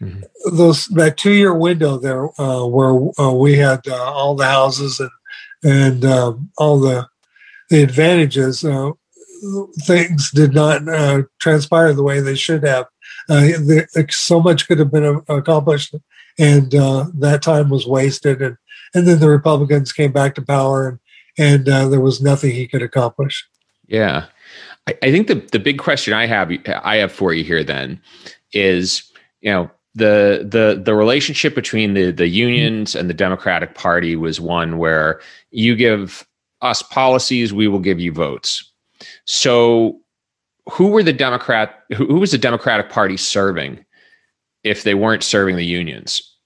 [0.00, 0.22] mm-hmm.
[0.56, 5.10] those that two year window there uh, where uh, we had all the houses and
[5.62, 7.06] and um, all the
[7.70, 8.64] the advantages
[9.82, 12.86] things did not uh, transpire the way they should have.
[13.28, 13.48] Uh,
[14.10, 15.94] so much could have been accomplished,
[16.38, 18.42] and uh, that time was wasted.
[18.42, 18.56] And
[18.94, 20.98] and then the Republicans came back to power, and
[21.36, 23.46] and uh, there was nothing he could accomplish.
[23.86, 24.26] Yeah,
[24.86, 28.00] I, I think the the big question I have I have for you here then
[28.52, 29.10] is
[29.40, 34.40] you know the the the relationship between the the unions and the Democratic Party was
[34.40, 36.26] one where you give
[36.64, 38.72] us policies, we will give you votes.
[39.26, 40.00] So,
[40.70, 41.84] who were the Democrat?
[41.96, 43.84] Who, who was the Democratic Party serving
[44.62, 46.36] if they weren't serving the unions?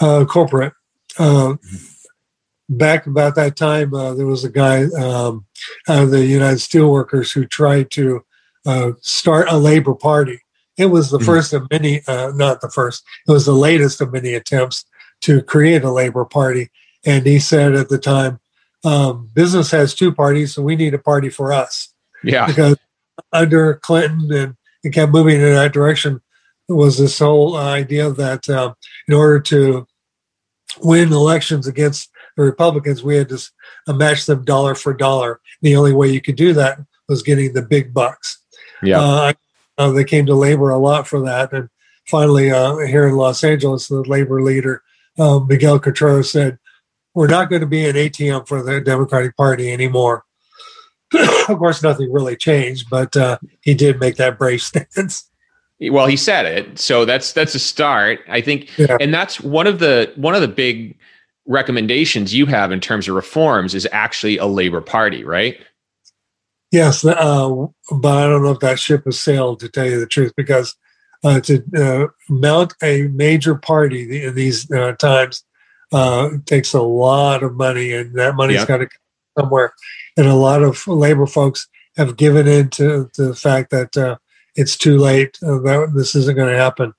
[0.00, 0.72] Uh, corporate.
[1.18, 1.56] Uh,
[2.68, 5.46] back about that time, uh, there was a guy um,
[5.88, 8.24] out of the United Steelworkers who tried to
[8.66, 10.40] uh, start a labor party.
[10.76, 11.26] It was the mm-hmm.
[11.26, 14.84] first of many, uh, not the first, it was the latest of many attempts
[15.22, 16.70] to create a labor party.
[17.04, 18.40] And he said at the time,
[18.84, 21.94] um, business has two parties, so we need a party for us.
[22.22, 22.46] Yeah.
[22.46, 22.76] Because
[23.32, 26.20] under Clinton and it kept moving in that direction
[26.68, 28.74] was this whole idea that uh,
[29.08, 29.86] in order to
[30.80, 33.40] win elections against the Republicans, we had to
[33.88, 35.40] match them dollar for dollar.
[35.62, 38.38] The only way you could do that was getting the big bucks.
[38.82, 39.00] Yeah.
[39.00, 39.32] Uh,
[39.78, 41.52] uh, they came to labor a lot for that.
[41.52, 41.68] And
[42.06, 44.82] finally, uh, here in Los Angeles, the labor leader,
[45.18, 46.58] uh, Miguel Contreras, said,
[47.14, 50.24] we're not going to be an ATM for the Democratic Party anymore.
[51.48, 55.30] of course, nothing really changed, but uh, he did make that brave stance.
[55.78, 58.96] Well, he said it, so that's that's a start, I think, yeah.
[58.98, 60.96] and that's one of the one of the big
[61.46, 65.58] recommendations you have in terms of reforms is actually a labor party, right?
[66.72, 70.06] Yes, uh, but I don't know if that ship has sailed, to tell you the
[70.06, 70.74] truth, because
[71.24, 75.44] uh, to uh, mount a major party in these uh, times
[75.92, 78.66] uh, takes a lot of money, and that money's yeah.
[78.66, 79.00] got to come
[79.38, 79.72] somewhere.
[80.16, 84.16] And a lot of labor folks have given in to, to the fact that uh,
[84.54, 85.38] it's too late.
[85.42, 86.92] Uh, that this isn't going to happen.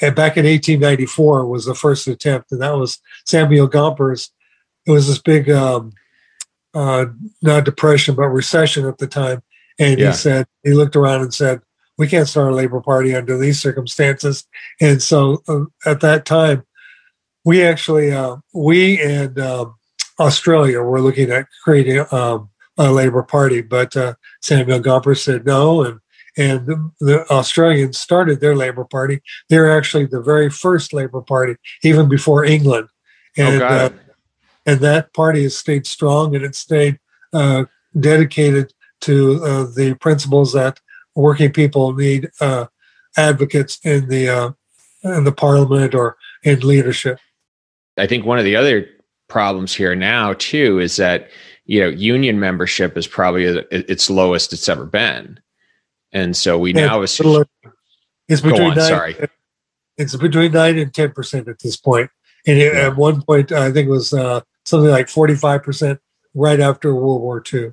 [0.00, 4.30] And back in 1894 was the first attempt, and that was Samuel Gompers.
[4.86, 5.92] It was this big, um,
[6.74, 7.06] uh,
[7.40, 9.42] not depression, but recession at the time.
[9.78, 10.10] And yeah.
[10.10, 11.62] he said, he looked around and said,
[11.98, 14.46] we can't start a labor party under these circumstances.
[14.80, 16.64] And so uh, at that time,
[17.44, 19.66] we actually uh, we and uh,
[20.18, 22.48] Australia were looking at creating um,
[22.78, 26.00] a Labor Party, but uh, Samuel Gompers said no, and
[26.38, 29.22] and the, the, Australians started their Labor Party.
[29.48, 32.88] They're actually the very first Labor Party, even before England,
[33.38, 33.94] Oh, and got uh,
[34.64, 36.98] and that party has stayed strong and it stayed
[37.32, 37.64] uh,
[37.98, 40.80] dedicated to uh, the principles that
[41.14, 42.66] working people need uh,
[43.16, 44.50] advocates in the uh,
[45.04, 47.18] in the parliament or in leadership.
[47.96, 48.88] I think one of the other
[49.28, 51.30] problems here now too is that
[51.64, 55.38] you know union membership is probably at its lowest it's ever been,
[56.12, 57.20] and so we now it's,
[58.28, 59.16] it's between on, nine, sorry.
[59.98, 62.10] It's between nine and ten percent at this point.
[62.46, 62.86] And it- Yeah.
[62.88, 66.00] at one point, I think it was uh, something like forty-five percent
[66.34, 67.72] right after World War II.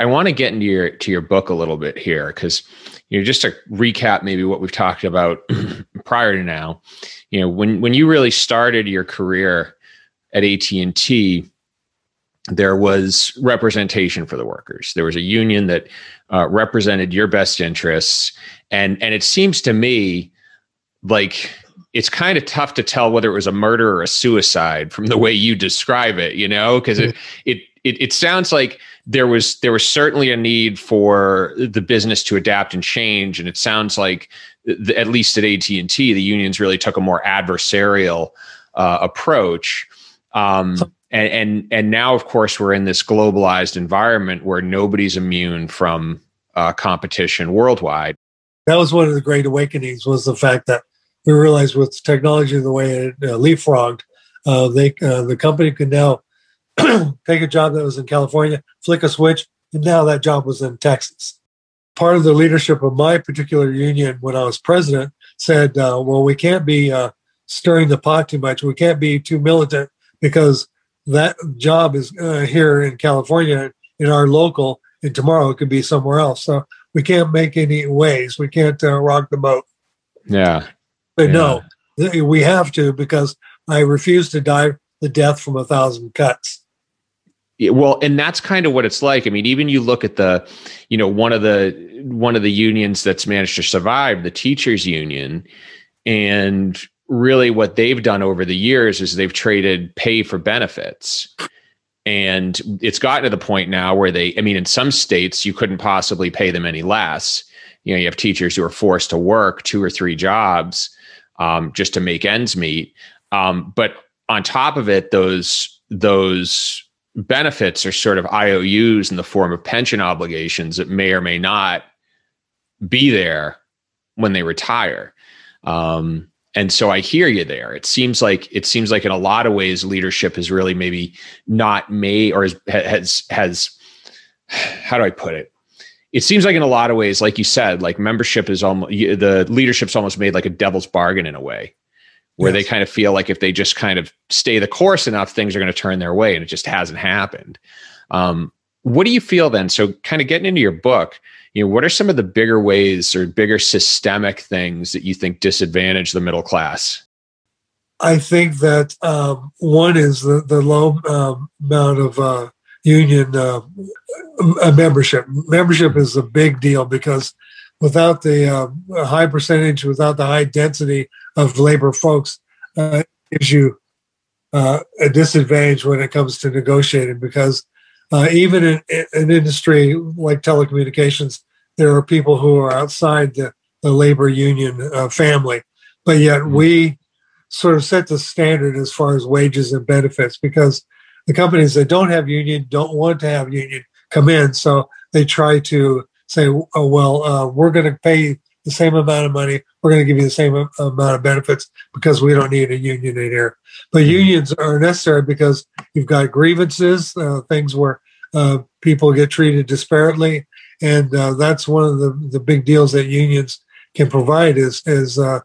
[0.00, 2.64] I want to get into your to your book a little bit here because
[3.10, 5.42] you know just to recap maybe what we've talked about
[6.04, 6.80] prior to now.
[7.30, 9.73] You know when when you really started your career
[10.34, 11.48] at AT and T,
[12.48, 14.92] there was representation for the workers.
[14.94, 15.86] There was a union that
[16.30, 18.32] uh, represented your best interests,
[18.70, 20.30] and and it seems to me
[21.02, 21.50] like
[21.94, 25.06] it's kind of tough to tell whether it was a murder or a suicide from
[25.06, 26.34] the way you describe it.
[26.34, 27.16] You know because it,
[27.46, 32.22] it it it sounds like there was there was certainly a need for the business
[32.24, 34.30] to adapt and change and it sounds like
[34.64, 38.30] the, at least at AT&T the unions really took a more adversarial
[38.74, 39.86] uh, approach
[40.34, 40.76] um,
[41.10, 46.20] and, and and now of course we're in this globalized environment where nobody's immune from
[46.54, 48.16] uh, competition worldwide
[48.66, 50.06] That was one of the great awakenings.
[50.06, 50.82] Was the fact that
[51.24, 54.02] we realized with technology the way it uh, leapfrogged,
[54.46, 56.20] uh, they uh, the company could now
[57.26, 60.60] take a job that was in California, flick a switch, and now that job was
[60.62, 61.40] in Texas.
[61.96, 66.24] Part of the leadership of my particular union when I was president said, uh, "Well,
[66.24, 67.10] we can't be uh,
[67.46, 68.62] stirring the pot too much.
[68.62, 69.90] We can't be too militant
[70.24, 70.66] because
[71.06, 75.82] that job is uh, here in California in our local, and tomorrow it could be
[75.82, 76.42] somewhere else.
[76.42, 78.38] So we can't make any waves.
[78.38, 79.64] We can't uh, rock the boat."
[80.26, 80.66] yeah
[81.16, 81.32] But Yeah.
[81.32, 83.36] no, we have to because
[83.68, 86.64] I refuse to die the death from a thousand cuts.
[87.58, 90.16] Yeah, well and that's kind of what it's like i mean even you look at
[90.16, 90.44] the
[90.88, 94.84] you know one of the one of the unions that's managed to survive the teachers
[94.86, 95.44] union
[96.04, 101.28] and really what they've done over the years is they've traded pay for benefits.
[102.06, 105.54] And it's gotten to the point now where they i mean in some states you
[105.54, 107.44] couldn't possibly pay them any less.
[107.84, 110.90] You know you have teachers who are forced to work two or three jobs
[111.38, 112.94] um, just to make ends meet.
[113.32, 113.96] Um, but
[114.28, 116.82] on top of it those those
[117.16, 121.38] benefits are sort of IOUs in the form of pension obligations that may or may
[121.38, 121.84] not
[122.88, 123.56] be there
[124.16, 125.14] when they retire.
[125.62, 127.74] Um, and so I hear you there.
[127.74, 131.14] It seems like it seems like in a lot of ways leadership has really maybe
[131.46, 133.70] not made or has has has
[134.48, 135.52] how do I put it?
[136.12, 138.90] It seems like in a lot of ways, like you said, like membership is almost
[138.90, 141.74] the leadership's almost made like a devil's bargain in a way
[142.36, 145.30] where they kind of feel like if they just kind of stay the course enough,
[145.30, 147.58] things are going to turn their way, and it just hasn't happened.
[148.10, 149.68] Um, what do you feel then?
[149.68, 151.20] So, kind of getting into your book,
[151.54, 155.14] you know, what are some of the bigger ways or bigger systemic things that you
[155.14, 157.04] think disadvantage the middle class?
[158.00, 162.50] I think that um, one is the, the low um, amount of uh,
[162.82, 163.60] union uh,
[164.74, 165.26] membership.
[165.28, 167.34] Membership is a big deal because
[167.80, 172.40] without the uh, high percentage, without the high density of labor folks,
[172.76, 173.78] uh, gives you
[174.52, 177.64] uh, a disadvantage when it comes to negotiating because
[178.12, 181.40] uh, even in, in an industry like telecommunications,
[181.76, 185.62] there are people who are outside the, the labor union uh, family,
[186.04, 186.52] but yet Mhm.
[186.52, 186.98] we
[187.48, 190.84] sort of set the standard as far as wages and benefits because
[191.26, 195.24] the companies that don't have union don't want to have union come in, so they
[195.24, 199.60] try to say, oh, "Well, uh, we're going to pay the same amount of money.
[199.82, 202.76] We're going to give you the same amount of benefits because we don't need a
[202.76, 203.58] union in here."
[203.92, 208.00] But unions are necessary because you've got grievances, uh, things where
[208.32, 210.44] uh, people get treated disparately,
[210.82, 213.60] and uh, that's one of the, the big deals that unions
[213.94, 214.58] can provide.
[214.58, 215.40] Is is uh,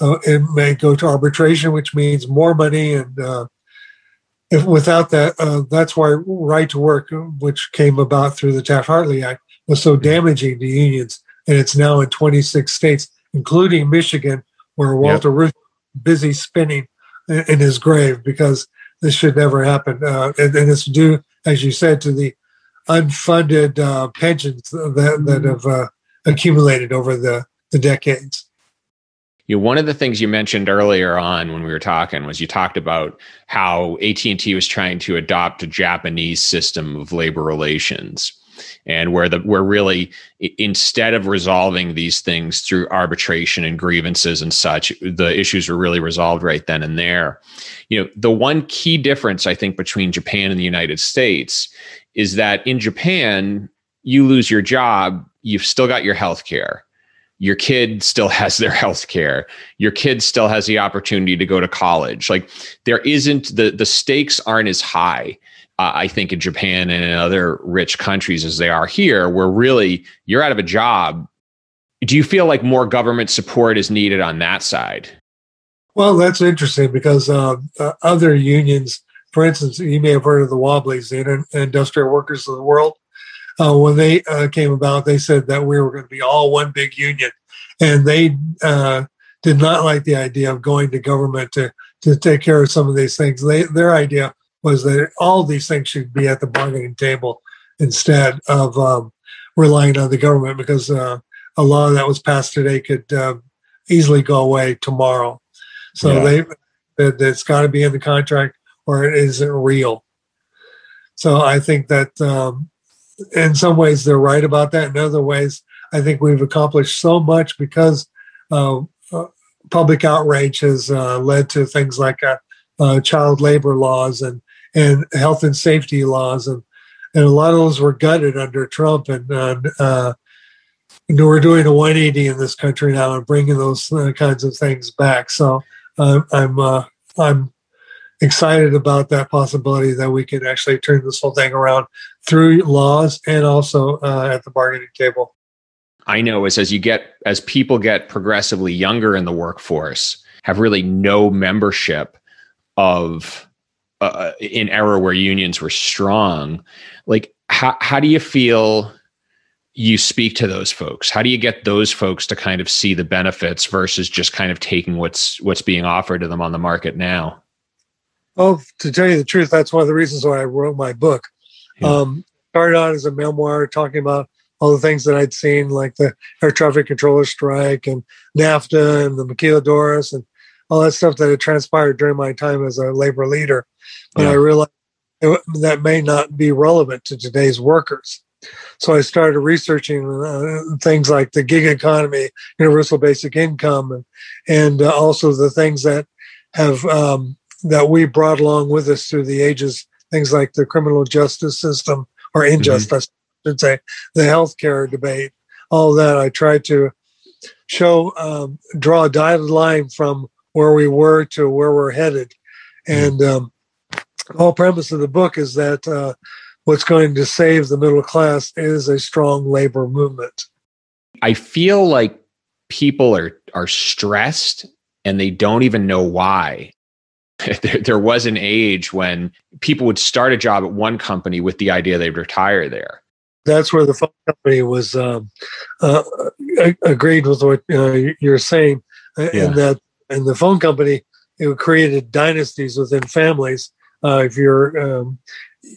[0.00, 3.46] uh, it may go to arbitration, which means more money, and uh,
[4.50, 7.08] if without that, uh, that's why right to work,
[7.38, 11.74] which came about through the Taft Hartley Act, was so damaging to unions, and it's
[11.74, 14.44] now in 26 states, including Michigan,
[14.76, 15.56] where Walter Reuther
[15.94, 16.86] is busy spinning
[17.28, 18.68] in, in his grave because
[19.00, 22.34] this should never happen, uh, and, and it's due, as you said, to the
[22.88, 25.88] unfunded uh, pensions that that have uh,
[26.26, 28.44] accumulated over the the decades.
[29.46, 32.40] You know, one of the things you mentioned earlier on when we were talking was
[32.40, 38.37] you talked about how AT&T was trying to adopt a Japanese system of labor relations
[38.86, 40.10] and where the where really
[40.58, 46.00] instead of resolving these things through arbitration and grievances and such the issues were really
[46.00, 47.40] resolved right then and there.
[47.88, 51.68] You know the one key difference i think between japan and the united states
[52.14, 53.68] is that in japan
[54.02, 56.84] you lose your job you've still got your health care.
[57.38, 59.46] Your kid still has their health care.
[59.78, 62.28] Your kid still has the opportunity to go to college.
[62.28, 62.50] Like
[62.84, 65.38] there isn't the the stakes aren't as high
[65.78, 70.04] I think in Japan and in other rich countries as they are here, where really
[70.26, 71.26] you're out of a job.
[72.04, 75.08] Do you feel like more government support is needed on that side?
[75.94, 79.02] Well, that's interesting because uh, uh, other unions,
[79.32, 82.94] for instance, you may have heard of the Wobblies, the Industrial Workers of the World.
[83.60, 86.52] Uh, when they uh, came about, they said that we were going to be all
[86.52, 87.30] one big union,
[87.80, 89.04] and they uh,
[89.42, 91.72] did not like the idea of going to government to
[92.02, 93.44] to take care of some of these things.
[93.44, 97.42] They, their idea was that all these things should be at the bargaining table
[97.78, 99.12] instead of um,
[99.56, 101.18] relying on the government because uh,
[101.56, 103.36] a law that was passed today could uh,
[103.88, 105.40] easily go away tomorrow.
[105.94, 106.24] So yeah.
[106.24, 106.44] they
[106.96, 108.56] that it's got to be in the contract
[108.86, 110.04] or it isn't real.
[111.14, 112.70] So I think that um,
[113.32, 114.88] in some ways they're right about that.
[114.88, 118.08] In other ways, I think we've accomplished so much because
[118.50, 118.80] uh,
[119.12, 119.26] uh
[119.70, 122.20] public outrage has uh, led to things like
[122.78, 124.40] uh, child labor laws and
[124.78, 126.62] and health and safety laws, and
[127.14, 129.30] and a lot of those were gutted under Trump, and
[129.78, 130.14] uh,
[131.08, 134.56] and we're doing a 180 in this country now and bringing those uh, kinds of
[134.56, 135.30] things back.
[135.30, 135.62] So
[135.98, 136.84] uh, I'm uh,
[137.18, 137.52] I'm
[138.20, 141.86] excited about that possibility that we can actually turn this whole thing around
[142.26, 145.34] through laws and also uh, at the bargaining table.
[146.06, 150.58] I know is as you get as people get progressively younger in the workforce, have
[150.58, 152.16] really no membership
[152.76, 153.47] of
[154.00, 156.62] uh, in era where unions were strong
[157.06, 158.92] like how, how do you feel
[159.74, 161.08] you speak to those folks?
[161.08, 164.50] How do you get those folks to kind of see the benefits versus just kind
[164.50, 167.42] of taking what's what's being offered to them on the market now?
[168.34, 170.92] Well to tell you the truth that's one of the reasons why i wrote my
[170.92, 171.28] book.
[171.80, 171.88] Yeah.
[171.88, 174.28] um, started out as a memoir talking about
[174.60, 178.02] all the things that I'd seen, like the air traffic controller strike and
[178.36, 180.24] NAFTA and the maquiladoras and
[180.68, 183.66] all that stuff that had transpired during my time as a labor leader.
[184.14, 184.30] But yeah.
[184.30, 184.70] I realized
[185.20, 188.22] that may not be relevant to today's workers.
[188.78, 194.04] So I started researching uh, things like the gig economy, universal basic income, and,
[194.48, 196.06] and uh, also the things that
[196.54, 199.86] have um, that we brought along with us through the ages.
[200.10, 202.54] Things like the criminal justice system or mm-hmm.
[202.54, 203.48] injustice, mm-hmm.
[203.48, 203.78] I should say,
[204.14, 205.32] the healthcare debate.
[205.70, 206.92] All that I tried to
[207.66, 212.32] show, um, draw a dotted line from where we were to where we're headed.
[212.86, 213.52] And um,
[213.90, 216.14] the whole premise of the book is that uh,
[216.64, 220.44] what's going to save the middle class is a strong labor movement.
[221.22, 222.20] I feel like
[222.68, 224.66] people are are stressed
[225.04, 226.72] and they don't even know why.
[227.62, 231.58] there, there was an age when people would start a job at one company with
[231.58, 233.02] the idea they'd retire there.
[233.44, 235.30] That's where the phone company was um,
[235.80, 236.02] uh,
[236.84, 238.82] agreed with what uh, you're saying,
[239.16, 239.44] uh, yeah.
[239.44, 239.80] and that
[240.10, 241.02] and the phone company
[241.38, 243.70] it created dynasties within families.
[244.02, 245.18] Uh, if your um,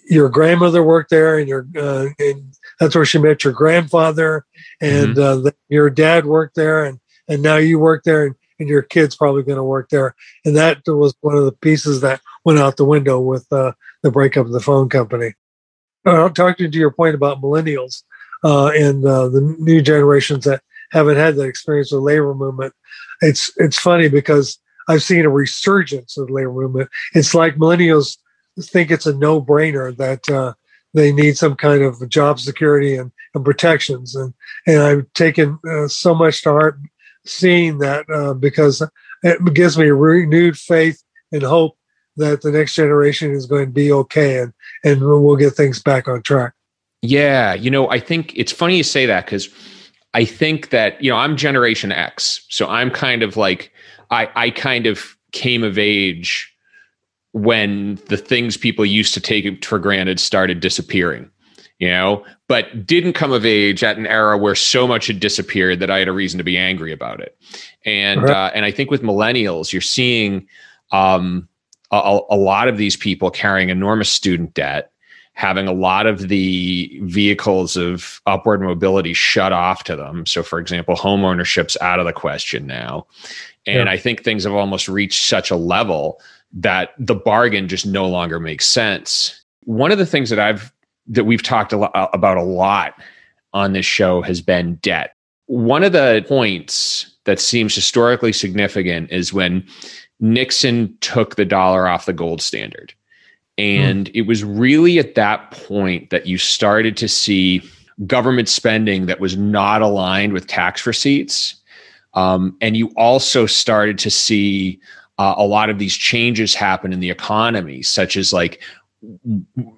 [0.10, 4.46] your grandmother worked there, and your uh, and that's where she met your grandfather,
[4.80, 5.48] and mm-hmm.
[5.48, 9.16] uh, your dad worked there, and and now you work there, and, and your kid's
[9.16, 10.16] probably going to work there,
[10.46, 13.72] and that was one of the pieces that went out the window with uh,
[14.04, 15.34] the breakup of the phone company.
[16.06, 18.04] Uh, talking to your point about millennials
[18.44, 20.62] uh, and uh, the new generations that
[20.92, 22.74] haven't had that experience with labor movement,
[23.22, 26.90] it's it's funny because I've seen a resurgence of the labor movement.
[27.14, 28.18] It's like millennials
[28.60, 30.54] think it's a no brainer that uh,
[30.94, 34.34] they need some kind of job security and, and protections, and
[34.68, 36.80] and I've taken uh, so much to heart
[37.26, 38.82] seeing that uh, because
[39.24, 41.78] it gives me renewed faith and hope
[42.18, 46.08] that the next generation is going to be okay and and we'll get things back
[46.08, 46.54] on track.
[47.02, 49.50] Yeah, you know, I think it's funny you say that because
[50.14, 52.46] I think that, you know, I'm Generation X.
[52.50, 53.72] So I'm kind of like,
[54.10, 56.54] I, I kind of came of age
[57.32, 61.32] when the things people used to take for granted started disappearing,
[61.80, 65.80] you know, but didn't come of age at an era where so much had disappeared
[65.80, 67.38] that I had a reason to be angry about it.
[67.86, 68.32] And, right.
[68.32, 70.46] uh, and I think with millennials, you're seeing
[70.92, 71.48] um,
[71.90, 74.91] a, a lot of these people carrying enormous student debt
[75.34, 80.26] having a lot of the vehicles of upward mobility shut off to them.
[80.26, 83.08] So, for example, home ownership's out of the question now.
[83.66, 83.92] And yeah.
[83.92, 86.20] I think things have almost reached such a level
[86.54, 89.44] that the bargain just no longer makes sense.
[89.64, 90.72] One of the things that I've
[91.08, 92.94] that we've talked a lot uh, about a lot
[93.54, 95.16] on this show has been debt.
[95.48, 99.68] One of the points that seems historically significant is when
[100.20, 102.94] Nixon took the dollar off the gold standard.
[103.62, 104.12] And mm.
[104.16, 107.62] it was really at that point that you started to see
[108.08, 111.56] government spending that was not aligned with tax receipts.
[112.16, 114.80] Um, and you also started to see
[115.20, 118.62] uh, a lot of these changes happen in the economy, such as like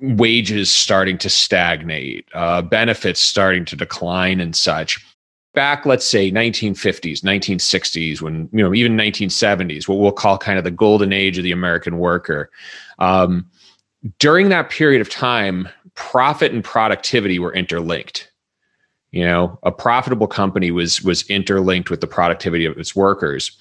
[0.02, 5.06] wages starting to stagnate, uh, benefits starting to decline, and such.
[5.54, 10.64] Back, let's say 1950s, 1960s, when you know even 1970s, what we'll call kind of
[10.64, 12.50] the golden age of the American worker.
[12.98, 13.46] Um,
[14.20, 18.30] during that period of time, profit and productivity were interlinked.
[19.12, 23.52] You know, a profitable company was was interlinked with the productivity of its workers,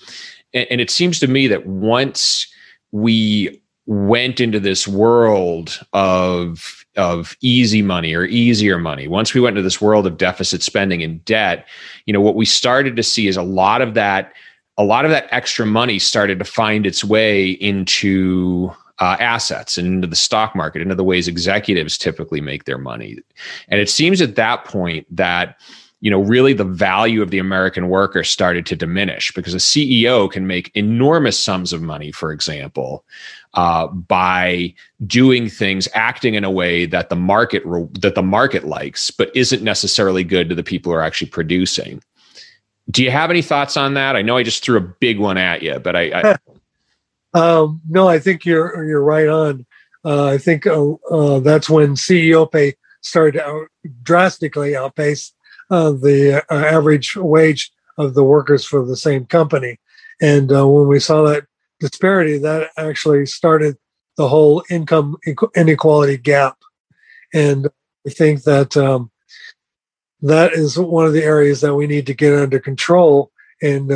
[0.55, 2.47] and, and it seems to me that once
[2.91, 9.57] we went into this world of of easy money or easier money once we went
[9.57, 11.67] into this world of deficit spending and debt
[12.07, 14.35] you know what we started to see is a lot of that
[14.79, 19.87] a lot of that extra money started to find its way into uh, assets and
[19.87, 23.19] into the stock market into the ways executives typically make their money
[23.69, 25.57] and it seems at that point that
[26.03, 30.29] you know, really the value of the American worker started to diminish because a CEO
[30.29, 33.05] can make enormous sums of money, for example,
[33.55, 34.75] uh, by
[35.07, 39.35] doing things, acting in a way that the market re- that the market likes, but
[39.37, 42.03] isn't necessarily good to the people who are actually producing.
[42.91, 44.17] Do you have any thoughts on that?
[44.17, 46.03] I know I just threw a big one at you, but I.
[46.03, 46.37] I
[47.35, 49.67] um, no, I think you're you're right on.
[50.05, 53.69] Uh, I think uh, uh that's when CEO pay started to out,
[54.03, 55.33] drastically outpace
[55.71, 59.79] uh, the uh, average wage of the workers for the same company.
[60.21, 61.45] And uh, when we saw that
[61.81, 63.77] disparity, that actually started
[64.17, 65.17] the whole income
[65.57, 66.59] inequality gap.
[67.35, 67.69] And
[68.07, 69.11] I think that um,
[70.21, 73.33] that is one of the areas that we need to get under control.
[73.63, 73.93] And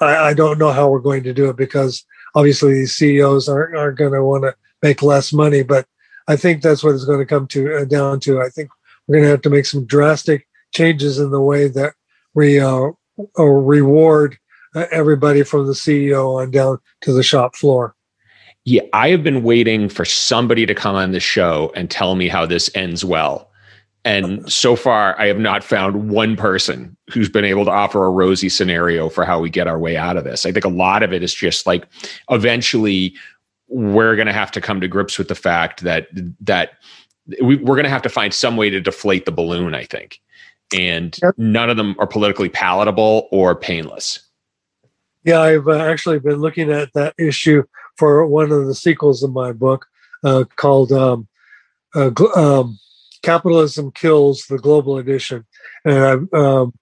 [0.00, 2.04] I, I, don't know how we're going to do it because
[2.34, 5.62] obviously these CEOs aren't, aren't going to want to make less money.
[5.62, 5.86] But
[6.26, 8.40] I think that's what it's going to come to uh, down to.
[8.40, 8.70] I think
[9.06, 11.94] we're going to have to make some drastic changes in the way that
[12.34, 12.90] we uh,
[13.36, 14.38] reward
[14.74, 17.94] uh, everybody from the CEO on down to the shop floor.
[18.64, 22.28] Yeah, I have been waiting for somebody to come on the show and tell me
[22.28, 23.47] how this ends well.
[24.08, 28.10] And so far, I have not found one person who's been able to offer a
[28.10, 30.46] rosy scenario for how we get our way out of this.
[30.46, 31.86] I think a lot of it is just like
[32.30, 33.14] eventually
[33.68, 36.08] we're going to have to come to grips with the fact that
[36.40, 36.78] that
[37.42, 39.74] we, we're going to have to find some way to deflate the balloon.
[39.74, 40.22] I think
[40.74, 44.20] and none of them are politically palatable or painless.
[45.24, 47.64] Yeah, I've uh, actually been looking at that issue
[47.96, 49.84] for one of the sequels of my book
[50.24, 51.28] uh, called um,
[51.94, 52.78] uh, um,
[53.22, 55.46] Capitalism Kills the Global Edition.
[55.84, 56.72] And um,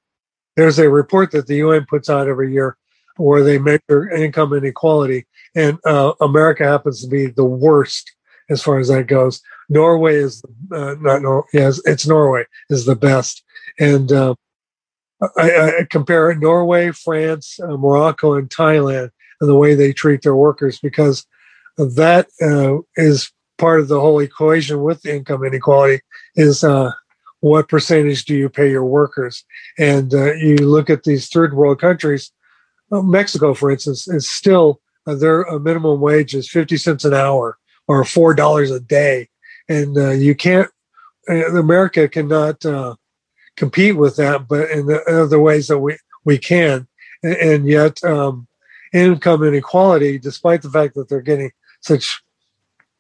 [0.57, 2.77] there's a report that the UN puts out every year
[3.17, 5.27] where they measure income inequality.
[5.55, 8.13] And uh, America happens to be the worst
[8.49, 9.43] as far as that goes.
[9.69, 11.47] Norway is uh, not Norway.
[11.53, 13.43] Yes, it's Norway is the best
[13.79, 14.35] and uh,
[15.37, 19.11] I, I, compare Norway, France, uh, Morocco, and Thailand
[19.41, 21.27] and the way they treat their workers because
[21.77, 26.01] that uh, is part of the whole equation with income inequality
[26.35, 26.93] is uh,
[27.41, 29.45] what percentage do you pay your workers?
[29.79, 32.33] And uh, you look at these third world countries,
[32.93, 38.03] uh, Mexico, for instance, is still their minimum wage is 50 cents an hour or
[38.03, 39.29] $4 a day.
[39.69, 40.69] And you can't,
[41.29, 42.65] America cannot
[43.57, 46.87] compete with that, but in the other ways that we, we can.
[47.23, 48.47] And, and yet, um,
[48.93, 51.51] income inequality, despite the fact that they're getting
[51.81, 52.23] such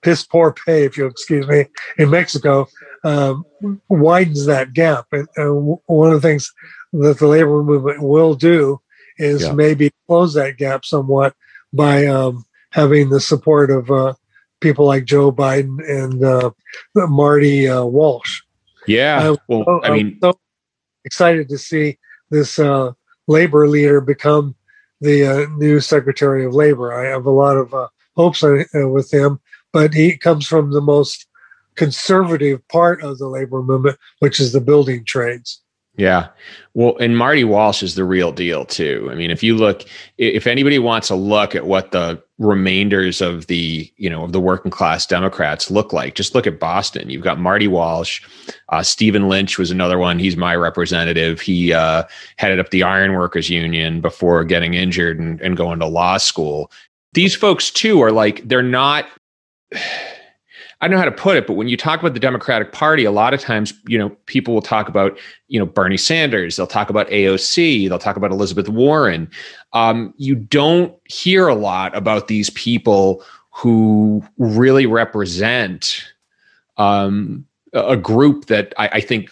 [0.07, 1.67] piss poor pay, if you'll excuse me,
[1.99, 2.69] in Mexico,
[3.03, 3.45] um,
[3.89, 5.07] widens that gap.
[5.11, 5.27] And,
[5.87, 6.53] one of the things
[6.93, 8.81] that the labor movement will do
[9.19, 9.53] is yeah.
[9.53, 11.35] maybe close that gap somewhat
[11.73, 14.15] by um, having the support of uh,
[14.61, 16.53] people like Joe Biden and uh,
[16.95, 18.43] Marty uh, Walsh.
[18.87, 19.35] Yeah.
[19.49, 20.39] well, I mean, so
[21.05, 21.99] excited to see
[22.31, 22.93] this uh,
[23.27, 24.55] labor leader become
[25.01, 26.95] the uh, new Secretary of Labor.
[26.95, 29.39] I have a lot of uh, hopes uh, with him,
[29.73, 31.27] but he comes from the most
[31.75, 35.61] conservative part of the labor movement, which is the building trades.
[35.97, 36.29] Yeah.
[36.75, 39.09] Well, and Marty Walsh is the real deal too.
[39.11, 39.83] I mean, if you look,
[40.19, 44.41] if anybody wants a look at what the remainders of the you know of the
[44.41, 46.15] working class Democrats look like.
[46.15, 47.09] Just look at Boston.
[47.09, 48.23] You've got Marty Walsh,
[48.69, 50.19] uh, Stephen Lynch was another one.
[50.19, 51.41] He's my representative.
[51.41, 52.05] He uh,
[52.37, 56.71] headed up the Ironworkers Union before getting injured and, and going to law school.
[57.15, 59.07] These folks too are like they're not.
[60.81, 63.07] I don't know how to put it, but when you talk about the Democratic Party,
[63.07, 66.57] a lot of times, you know, people will talk about, you know, Bernie Sanders.
[66.57, 67.89] They'll talk about AOC.
[67.89, 69.31] They'll talk about Elizabeth Warren.
[69.73, 76.05] Um, you don't hear a lot about these people who really represent
[76.77, 79.31] um, a group that I, I think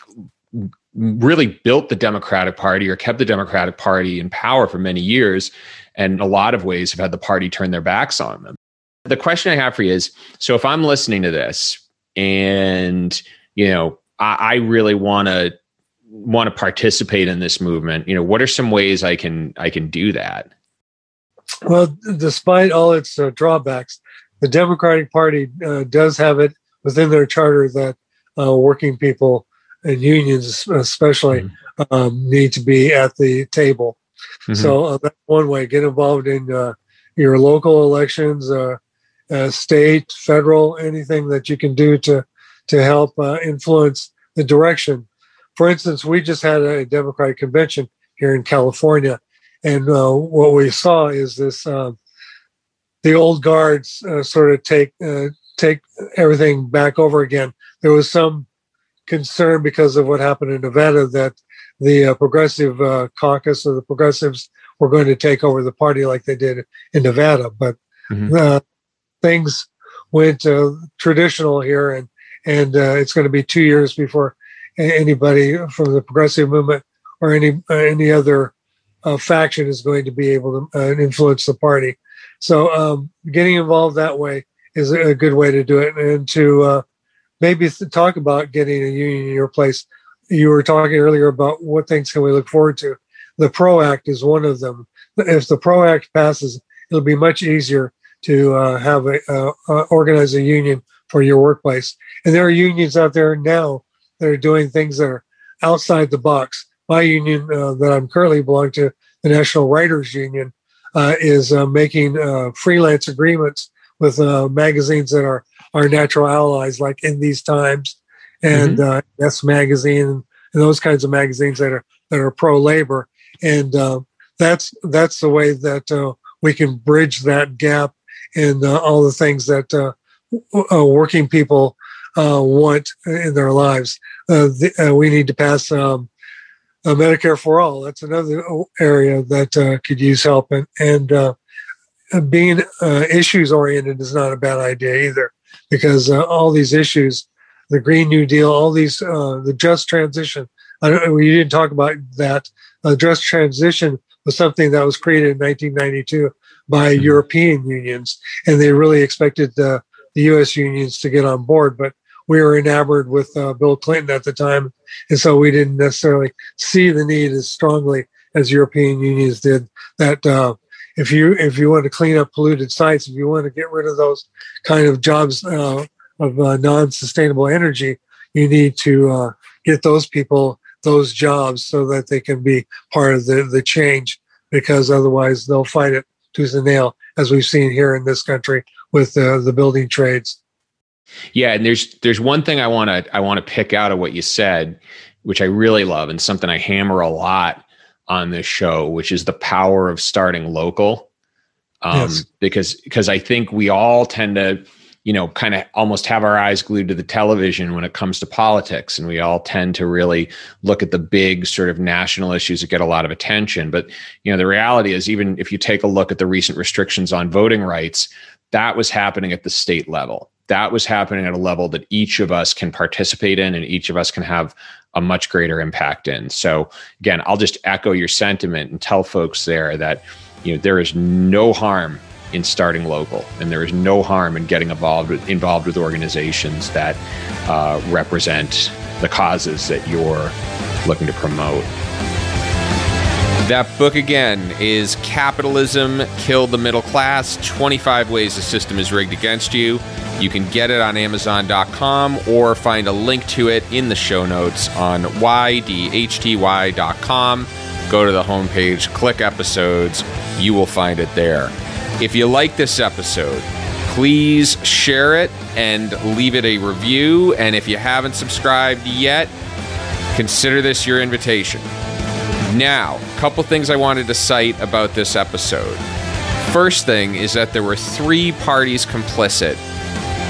[0.94, 5.50] really built the Democratic Party or kept the Democratic Party in power for many years,
[5.94, 8.56] and a lot of ways have had the party turn their backs on them
[9.04, 11.78] the question I have for you is so if I'm listening to this
[12.16, 13.20] and,
[13.54, 15.52] you know, I, I really want to
[16.08, 19.70] want to participate in this movement, you know, what are some ways I can I
[19.70, 20.52] can do that?
[21.62, 24.00] Well, despite all its uh, drawbacks,
[24.40, 27.96] the Democratic Party uh, does have it within their charter that
[28.38, 29.46] uh, working people
[29.82, 31.94] and unions, especially, mm-hmm.
[31.94, 33.98] um, need to be at the table.
[34.42, 34.54] Mm-hmm.
[34.54, 35.66] So uh, that's one way.
[35.66, 36.74] Get involved in uh,
[37.16, 38.50] your local elections,
[39.30, 42.24] uh, uh, state, federal, anything that you can do to
[42.66, 45.06] to help uh, influence the direction.
[45.56, 49.20] For instance, we just had a Democratic convention here in California,
[49.62, 51.92] and uh, what we saw is this: uh,
[53.02, 55.80] the old guards uh, sort of take uh, take
[56.16, 57.52] everything back over again.
[57.82, 58.46] There was some
[59.06, 61.34] concern because of what happened in Nevada that
[61.80, 62.78] the progressive
[63.18, 64.48] caucus or the progressives
[64.80, 66.64] were going to take over the party like they did
[66.94, 67.76] in Nevada, but
[68.10, 68.58] mm-hmm
[69.24, 69.66] things
[70.12, 72.08] went uh, traditional here, and
[72.46, 74.36] and uh, it's going to be two years before
[74.76, 76.82] anybody from the progressive movement
[77.20, 78.52] or any uh, any other
[79.04, 81.96] uh, faction is going to be able to uh, influence the party.
[82.38, 84.44] So um, getting involved that way
[84.74, 86.82] is a good way to do it, and to uh,
[87.40, 89.86] maybe talk about getting a union in your place.
[90.30, 92.96] You were talking earlier about what things can we look forward to.
[93.38, 94.86] The PRO Act is one of them.
[95.16, 96.60] If the PRO Act passes,
[96.90, 97.92] it'll be much easier
[98.24, 101.96] to uh, have a uh, uh, organize a union for your workplace.
[102.24, 103.84] And there are unions out there now
[104.18, 105.24] that are doing things that are
[105.62, 106.66] outside the box.
[106.88, 110.52] My union uh, that I'm currently belong to, the National Writers Union,
[110.94, 112.16] uh, is uh, making
[112.54, 114.18] freelance agreements with
[114.52, 117.96] magazines that are our natural allies, like in these times
[118.42, 119.06] and mm-hmm.
[119.18, 123.08] Yes Magazine and those kinds of magazines that are that are pro labor.
[123.42, 123.74] And
[124.38, 127.94] that's that's the way that we can bridge that gap
[128.34, 129.92] and uh, all the things that uh,
[130.74, 131.76] uh, working people
[132.16, 133.98] uh, want in their lives.
[134.28, 136.08] Uh, the, we need to pass um,
[136.84, 137.80] Medicare for all.
[137.80, 138.44] That's another
[138.80, 141.36] area that could use help, and, and
[142.30, 145.32] being issues oriented is not a bad idea either,
[145.70, 147.26] because all these issues,
[147.70, 150.48] the Green New Deal, all these, the just transition.
[150.82, 152.50] I don't, we didn't talk about that.
[152.84, 156.30] Uh, just transition was something that was created in 1992
[156.68, 157.04] by mm-hmm.
[157.04, 159.82] European unions, and they really expected the,
[160.14, 160.56] the U.S.
[160.56, 161.76] unions to get on board.
[161.76, 161.92] But
[162.28, 164.72] we were enamored with uh, Bill Clinton at the time,
[165.10, 169.68] and so we didn't necessarily see the need as strongly as European unions did.
[169.98, 170.54] That uh,
[170.96, 173.70] if you if you want to clean up polluted sites, if you want to get
[173.70, 174.26] rid of those
[174.64, 175.84] kind of jobs uh,
[176.20, 177.98] of uh, non-sustainable energy,
[178.32, 179.30] you need to uh,
[179.64, 184.20] get those people those jobs so that they can be part of the, the change
[184.50, 186.04] because otherwise they'll fight it
[186.34, 190.40] tooth and nail, as we've seen here in this country with uh, the building trades.
[191.32, 193.98] Yeah, and there's there's one thing I want to I want to pick out of
[193.98, 194.78] what you said,
[195.22, 197.64] which I really love, and something I hammer a lot
[198.08, 201.10] on this show, which is the power of starting local.
[201.82, 202.24] Um, yes.
[202.40, 204.64] Because because I think we all tend to
[205.04, 208.18] you know, kind of almost have our eyes glued to the television when it comes
[208.18, 208.98] to politics.
[208.98, 210.30] And we all tend to really
[210.62, 213.70] look at the big sort of national issues that get a lot of attention.
[213.70, 213.90] But,
[214.22, 217.12] you know, the reality is, even if you take a look at the recent restrictions
[217.12, 218.08] on voting rights,
[218.50, 220.30] that was happening at the state level.
[220.46, 223.90] That was happening at a level that each of us can participate in and each
[223.90, 224.54] of us can have
[224.94, 226.30] a much greater impact in.
[226.30, 230.02] So, again, I'll just echo your sentiment and tell folks there that,
[230.44, 231.98] you know, there is no harm
[232.34, 236.70] in starting local, and there is no harm in getting involved with, involved with organizations
[236.70, 236.96] that
[237.48, 238.70] uh, represent
[239.00, 240.30] the causes that you're
[240.86, 241.64] looking to promote.
[243.48, 249.12] That book again is Capitalism Killed the Middle Class 25 Ways the System is Rigged
[249.12, 249.78] Against You.
[250.18, 254.24] You can get it on Amazon.com or find a link to it in the show
[254.24, 255.86] notes on ydhty.com.
[257.90, 260.02] Go to the homepage, click episodes,
[260.38, 261.50] you will find it there.
[262.00, 263.40] If you like this episode,
[263.94, 267.34] please share it and leave it a review.
[267.34, 269.28] And if you haven't subscribed yet,
[270.16, 271.60] consider this your invitation.
[272.58, 275.76] Now, a couple things I wanted to cite about this episode.
[276.52, 279.56] First thing is that there were three parties complicit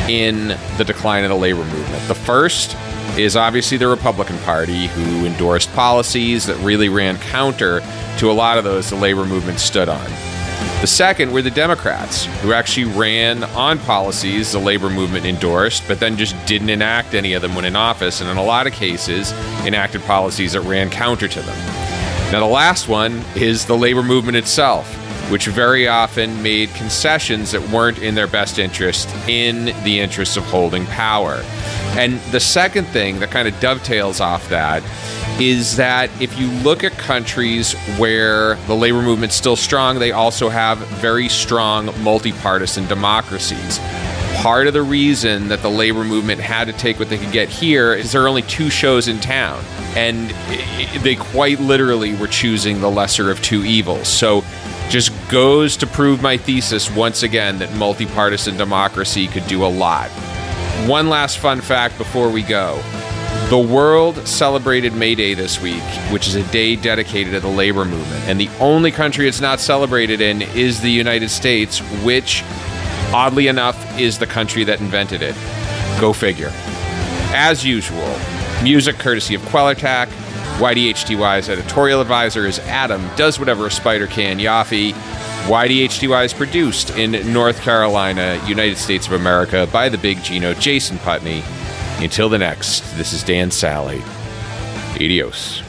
[0.09, 2.09] in the decline of the labor movement.
[2.09, 2.77] The first
[3.19, 7.81] is obviously the Republican Party, who endorsed policies that really ran counter
[8.19, 10.34] to a lot of those the labor movement stood on.
[10.81, 15.99] The second were the Democrats, who actually ran on policies the labor movement endorsed, but
[15.99, 18.75] then just didn't enact any of them when in office, and in a lot of
[18.75, 19.33] cases,
[19.65, 21.57] enacted policies that ran counter to them.
[22.33, 24.87] Now, the last one is the labor movement itself,
[25.31, 30.45] which very often made concessions that weren't in their best interest in the interests of
[30.45, 31.43] holding power.
[31.97, 34.83] And the second thing that kind of dovetails off that
[35.41, 40.49] is that if you look at countries where the labor movement's still strong, they also
[40.49, 43.80] have very strong multi-partisan democracies.
[44.37, 47.49] Part of the reason that the labor movement had to take what they could get
[47.49, 49.62] here is there are only two shows in town,
[49.97, 50.30] and
[51.03, 54.07] they quite literally were choosing the lesser of two evils.
[54.07, 54.45] So
[54.89, 60.11] just goes to prove my thesis once again that multi-partisan democracy could do a lot.
[60.87, 62.82] One last fun fact before we go.
[63.51, 67.85] The world celebrated May Day this week, which is a day dedicated to the labor
[67.85, 68.24] movement.
[68.24, 72.43] And the only country it's not celebrated in is the United States, which,
[73.12, 75.35] oddly enough, is the country that invented it.
[76.01, 76.51] Go figure.
[77.32, 78.18] As usual,
[78.62, 80.09] music courtesy of Quellertac.
[80.59, 84.93] YDHTY's editorial advisor is Adam, does whatever a spider can, Yaffee.
[85.47, 90.97] YDHTY is produced in North Carolina, United States of America, by the big Gino, Jason
[90.99, 91.43] Putney.
[91.99, 94.03] Until the next, this is Dan Sally.
[94.97, 95.64] Adios.